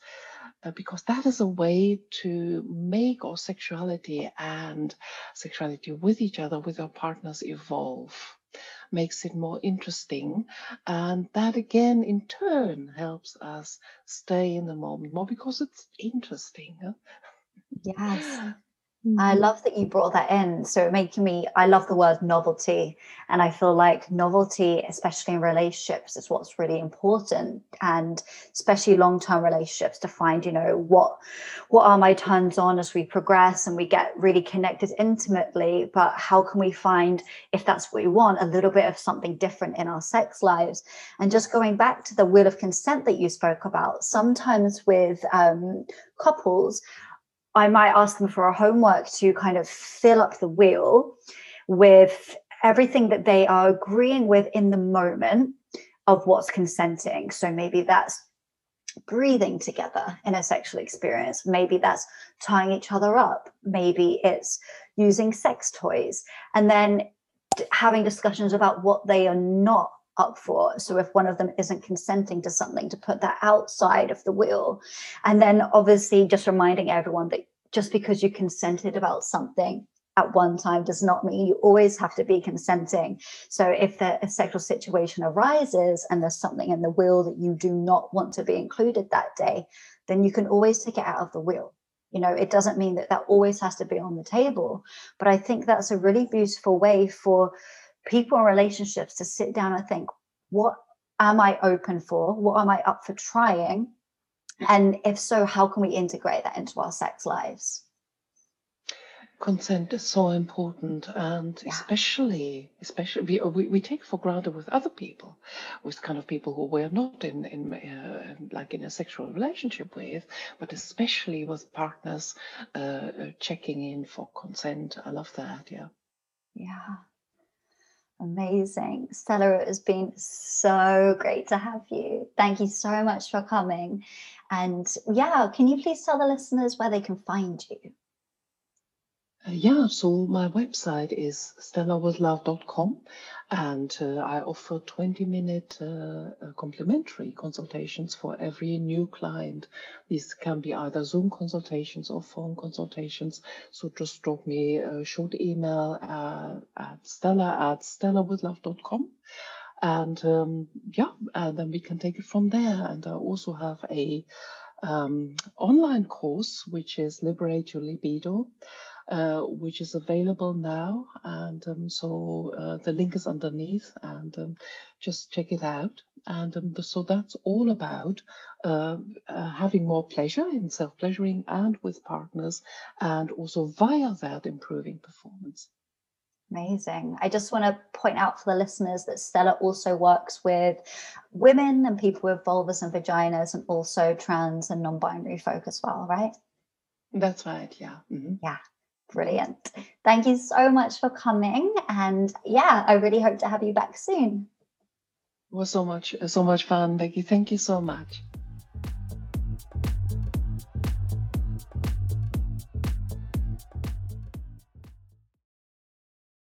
uh, 0.65 0.71
because 0.73 1.03
that 1.03 1.27
is 1.27 1.41
a 1.41 1.47
way 1.47 2.01
to 2.23 2.65
make 2.69 3.25
our 3.25 3.37
sexuality 3.37 4.31
and 4.39 4.95
sexuality 5.35 5.93
with 5.93 6.21
each 6.21 6.39
other, 6.39 6.59
with 6.59 6.81
our 6.81 6.89
partners, 6.89 7.43
evolve. 7.45 8.15
Makes 8.93 9.25
it 9.25 9.35
more 9.35 9.59
interesting. 9.63 10.45
And 10.87 11.29
that 11.33 11.57
again, 11.57 12.05
in 12.05 12.27
turn, 12.27 12.93
helps 12.97 13.37
us 13.41 13.79
stay 14.05 14.55
in 14.55 14.67
the 14.67 14.77
moment 14.77 15.13
more 15.13 15.27
because 15.27 15.61
it's 15.61 15.89
interesting. 15.99 16.95
Yes. 17.83 18.41
Mm-hmm. 19.07 19.21
I 19.21 19.35
love 19.35 19.63
that 19.65 19.77
you 19.77 19.85
brought 19.85 20.15
that 20.15 20.31
in. 20.31 20.65
So 20.65 20.91
making 20.91 21.25
me, 21.25 21.47
I 21.57 21.67
love 21.67 21.87
the 21.89 21.95
word 21.95 22.23
novelty. 22.23 22.97
And 23.29 23.43
I 23.43 23.51
feel 23.51 23.75
like 23.75 24.11
novelty, 24.11 24.83
especially 24.89 25.35
in 25.35 25.41
relationships, 25.43 26.17
is 26.17 26.31
what's 26.31 26.59
really 26.59 26.79
important. 26.79 27.63
And 27.83 28.23
especially 28.55 28.97
long-term 28.97 29.45
relationships 29.45 29.99
to 29.99 30.09
find, 30.09 30.47
you 30.47 30.53
know, 30.53 30.79
what 30.79 31.19
what 31.69 31.85
are 31.85 31.99
my 31.99 32.15
turns 32.15 32.57
on 32.57 32.79
as 32.79 32.95
we 32.95 33.05
progress 33.05 33.67
and 33.67 33.77
we 33.77 33.87
get 33.87 34.13
really 34.17 34.43
connected 34.43 34.91
intimately. 34.99 35.91
But 35.93 36.15
how 36.17 36.43
can 36.43 36.61
we 36.61 36.73
find, 36.73 37.23
if 37.53 37.67
that's 37.67 37.93
what 37.93 38.03
we 38.03 38.09
want, 38.09 38.41
a 38.41 38.47
little 38.47 38.71
bit 38.71 38.87
of 38.87 38.97
something 38.97 39.37
different 39.37 39.77
in 39.77 39.87
our 39.87 40.01
sex 40.01 40.43
lives? 40.43 40.83
And 41.21 41.31
just 41.31 41.53
going 41.53 41.77
back 41.77 42.05
to 42.05 42.15
the 42.15 42.25
wheel 42.25 42.47
of 42.47 42.59
consent 42.59 43.05
that 43.05 43.19
you 43.19 43.29
spoke 43.29 43.67
about, 43.67 44.03
sometimes 44.03 44.87
with 44.87 45.23
um, 45.33 45.85
couples, 46.19 46.81
I 47.55 47.69
might 47.69 47.93
ask 47.95 48.19
them 48.19 48.29
for 48.29 48.49
a 48.49 48.55
homework 48.55 49.09
to 49.13 49.33
kind 49.33 49.57
of 49.57 49.69
fill 49.69 50.21
up 50.21 50.39
the 50.41 50.49
wheel 50.49 51.15
with 51.69 52.37
everything 52.63 53.09
that 53.11 53.25
they 53.25 53.47
are 53.47 53.69
agreeing 53.69 54.27
with 54.27 54.49
in 54.55 54.71
the 54.71 54.77
moment 54.77 55.55
of 56.07 56.27
what's 56.27 56.51
consenting. 56.51 57.31
So 57.31 57.53
maybe 57.53 57.83
that's 57.83 58.21
breathing 59.07 59.59
together 59.59 60.19
in 60.25 60.35
a 60.35 60.43
sexual 60.43 60.81
experience. 60.81 61.47
Maybe 61.47 61.79
that's 61.79 62.07
tying 62.41 62.73
each 62.73 62.93
other 62.93 63.17
up. 63.17 63.51
Maybe 63.63 64.21
it's 64.25 64.59
using 64.97 65.33
sex 65.33 65.71
toys. 65.71 66.25
And 66.55 66.71
then 66.71 67.03
having 67.73 68.05
discussions 68.05 68.53
about 68.53 68.83
what 68.83 69.07
they 69.07 69.29
are 69.29 69.35
not 69.35 69.91
up 70.17 70.39
for. 70.39 70.79
So 70.79 70.99
if 70.99 71.09
one 71.13 71.27
of 71.27 71.39
them 71.39 71.53
isn't 71.59 71.83
consenting 71.83 72.43
to 72.43 72.51
something, 72.51 72.89
to 72.91 72.97
put 72.97 73.21
that 73.21 73.39
outside 73.43 74.11
of 74.11 74.23
the 74.25 74.33
will. 74.33 74.81
And 75.25 75.41
then 75.41 75.63
obviously 75.73 76.27
just 76.27 76.47
reminding 76.47 76.91
everyone 76.91 77.29
that 77.31 77.47
just 77.73 77.93
because 77.93 78.23
you 78.23 78.31
consented 78.31 78.97
about 78.97 79.25
something 79.25 79.87
at 80.17 80.35
one 80.35 80.57
time 80.57 80.85
does 80.85 81.03
not 81.03 81.25
mean 81.25 81.47
you 81.47 81.55
always 81.55 81.99
have 81.99 82.15
to 82.15 82.25
be 82.25 82.41
consenting. 82.41 83.21
So 83.49 83.69
if 83.69 83.99
the, 83.99 84.25
a 84.25 84.29
sexual 84.29 84.61
situation 84.61 85.25
arises 85.25 86.07
and 86.09 86.23
there's 86.23 86.37
something 86.37 86.71
in 86.71 86.83
the 86.83 86.91
will 86.91 87.25
that 87.25 87.43
you 87.43 87.55
do 87.55 87.73
not 87.73 88.15
want 88.15 88.33
to 88.35 88.45
be 88.45 88.55
included 88.55 89.11
that 89.11 89.37
day, 89.37 89.67
then 90.07 90.23
you 90.23 90.31
can 90.31 90.47
always 90.47 90.79
take 90.79 90.99
it 90.99 91.07
out 91.07 91.19
of 91.19 91.33
the 91.33 91.41
will. 91.41 91.75
You 92.13 92.21
know, 92.21 92.33
it 92.33 92.49
doesn't 92.49 92.79
mean 92.79 92.95
that 92.95 93.11
that 93.11 93.25
always 93.27 93.61
has 93.61 93.75
to 93.77 93.85
be 93.85 93.99
on 93.99 94.15
the 94.15 94.23
table, 94.23 94.85
but 95.19 95.27
I 95.27 95.37
think 95.37 95.67
that's 95.67 95.91
a 95.91 95.99
really 95.99 96.29
beautiful 96.31 96.79
way 96.79 97.09
for 97.09 97.53
people 98.07 98.39
in 98.39 98.45
relationships 98.45 99.15
to 99.17 99.25
sit 99.25 99.55
down 99.55 99.73
and 99.73 99.87
think, 99.87 100.09
what 100.51 100.75
am 101.21 101.41
I 101.41 101.59
open 101.63 102.01
for? 102.01 102.35
What 102.35 102.61
am 102.61 102.69
I 102.69 102.83
up 102.83 103.05
for 103.05 103.15
trying? 103.15 103.89
And 104.69 104.99
if 105.05 105.19
so, 105.19 105.45
how 105.45 105.67
can 105.69 105.83
we 105.83 105.91
integrate 105.91 106.45
that 106.45 106.57
into 106.57 106.81
our 106.81 106.93
sex 106.93 107.27
lives? 107.27 107.85
consent 109.41 109.93
is 109.93 110.03
so 110.03 110.31
important 110.31 111.07
and 111.15 111.63
yeah. 111.63 111.73
especially 111.73 112.71
especially 112.81 113.41
we, 113.41 113.67
we, 113.67 113.81
take 113.81 114.05
for 114.05 114.19
granted 114.19 114.55
with 114.55 114.69
other 114.71 114.89
people 114.89 115.37
with 115.83 116.01
kind 116.01 116.19
of 116.19 116.27
people 116.27 116.55
who 116.55 116.65
we're 116.65 116.89
not 116.89 117.25
in 117.25 117.45
in 117.45 117.75
uh, 117.75 118.35
like 118.53 118.73
in 118.73 118.85
a 118.85 118.91
sexual 118.91 119.27
relationship 119.27 119.95
with 119.97 120.25
but 120.59 120.73
especially 120.73 121.45
with 121.45 121.71
partners 121.73 122.35
uh, 122.75 122.79
uh 122.79 123.31
checking 123.39 123.85
in 123.85 124.05
for 124.05 124.29
consent 124.35 124.97
i 125.05 125.11
love 125.11 125.31
that 125.37 125.69
yeah 125.71 125.89
yeah 126.55 126.97
Amazing. 128.21 129.09
Stella, 129.11 129.57
it 129.57 129.69
has 129.69 129.81
been 129.81 130.13
so 130.17 131.17
great 131.19 131.49
to 131.49 131.59
have 131.59 131.83
you. 131.91 132.29
Thank 132.37 132.61
you 132.61 132.67
so 132.69 133.03
much 133.03 133.31
for 133.31 133.43
coming. 133.43 134.05
And 134.51 134.87
yeah, 135.13 135.51
can 135.55 135.69
you 135.69 135.83
please 135.83 136.05
tell 136.05 136.19
the 136.19 136.27
listeners 136.27 136.79
where 136.79 136.91
they 136.91 137.01
can 137.01 137.17
find 137.17 137.65
you? 137.69 137.93
Uh, 139.47 139.51
yeah, 139.51 139.87
so 139.87 140.27
my 140.27 140.49
website 140.49 141.13
is 141.13 141.53
stellawithlove.com 141.61 142.97
and 143.51 143.95
uh, 144.01 144.17
I 144.17 144.41
offer 144.41 144.79
20 144.79 145.27
minute 145.27 145.77
uh, 145.83 145.85
uh, 145.85 146.53
complimentary 146.57 147.33
consultations 147.33 148.15
for 148.15 148.37
every 148.41 148.79
new 148.79 149.07
client. 149.07 149.67
These 150.09 150.33
can 150.33 150.61
be 150.61 150.73
either 150.73 151.05
Zoom 151.05 151.29
consultations 151.29 152.09
or 152.09 152.23
phone 152.23 152.57
consultations. 152.57 153.43
So 153.71 153.93
just 153.99 154.23
drop 154.23 154.47
me 154.47 154.79
a 154.79 155.05
short 155.05 155.35
email 155.39 155.99
uh, 156.01 156.83
at 156.83 157.07
stella 157.07 157.73
at 157.73 157.81
stellawithlove.com 157.81 159.11
and 159.83 160.25
um, 160.25 160.69
yeah, 160.91 161.11
and 161.35 161.59
then 161.59 161.71
we 161.71 161.81
can 161.81 161.99
take 161.99 162.19
it 162.19 162.25
from 162.25 162.49
there. 162.49 162.87
And 162.89 163.07
I 163.07 163.13
also 163.13 163.53
have 163.53 163.85
a 163.91 164.25
um, 164.83 165.37
online 165.59 166.07
course 166.07 166.65
which 166.67 166.99
is 166.99 167.23
Liberate 167.23 167.75
Your 167.75 167.83
Libido. 167.83 168.49
Uh, 169.07 169.43
which 169.43 169.83
is 169.83 169.95
available 169.95 170.55
now. 170.55 171.07
And 171.25 171.63
um, 171.69 171.91
so 171.91 172.55
uh, 172.59 172.79
the 172.79 172.93
link 172.93 173.15
is 173.15 173.27
underneath, 173.27 173.93
and 174.03 174.35
um, 174.39 174.57
just 174.99 175.31
check 175.31 175.53
it 175.53 175.63
out. 175.63 176.01
And 176.27 176.57
um, 176.57 176.75
so 176.81 177.03
that's 177.03 177.37
all 177.45 177.71
about 177.71 178.23
uh, 178.65 178.97
uh, 179.29 179.51
having 179.51 179.87
more 179.87 180.09
pleasure 180.09 180.49
in 180.49 180.71
self 180.71 180.97
pleasuring 180.97 181.45
and 181.49 181.77
with 181.83 182.03
partners, 182.03 182.63
and 182.99 183.31
also 183.33 183.67
via 183.67 184.15
that 184.23 184.47
improving 184.47 185.01
performance. 185.01 185.69
Amazing. 186.51 187.19
I 187.21 187.29
just 187.29 187.53
want 187.53 187.67
to 187.67 187.79
point 187.93 188.17
out 188.17 188.43
for 188.43 188.55
the 188.55 188.59
listeners 188.59 189.05
that 189.05 189.19
Stella 189.19 189.59
also 189.61 189.97
works 189.97 190.43
with 190.43 190.79
women 191.31 191.85
and 191.85 191.99
people 191.99 192.31
with 192.31 192.43
vulvas 192.45 192.83
and 192.83 192.91
vaginas, 192.91 193.53
and 193.53 193.65
also 193.69 194.15
trans 194.15 194.71
and 194.71 194.81
non 194.81 194.99
binary 194.99 195.37
folk 195.37 195.65
as 195.67 195.83
well, 195.85 196.07
right? 196.09 196.33
That's 197.13 197.45
right. 197.45 197.75
Yeah. 197.79 197.97
Mm-hmm. 198.11 198.37
Yeah. 198.43 198.57
Brilliant. 199.15 199.71
Thank 200.03 200.27
you 200.27 200.37
so 200.37 200.69
much 200.71 200.99
for 200.99 201.09
coming. 201.09 201.73
And 201.89 202.33
yeah, 202.45 202.85
I 202.87 202.95
really 202.95 203.21
hope 203.21 203.39
to 203.39 203.49
have 203.49 203.63
you 203.63 203.73
back 203.73 203.97
soon. 203.97 204.49
It 205.53 205.57
was 205.57 205.71
so 205.71 205.85
much, 205.85 206.17
so 206.27 206.43
much 206.43 206.65
fun, 206.65 206.97
Becky. 206.97 207.23
Thank 207.23 207.53
you 207.53 207.59
so 207.59 207.81
much. 207.81 208.23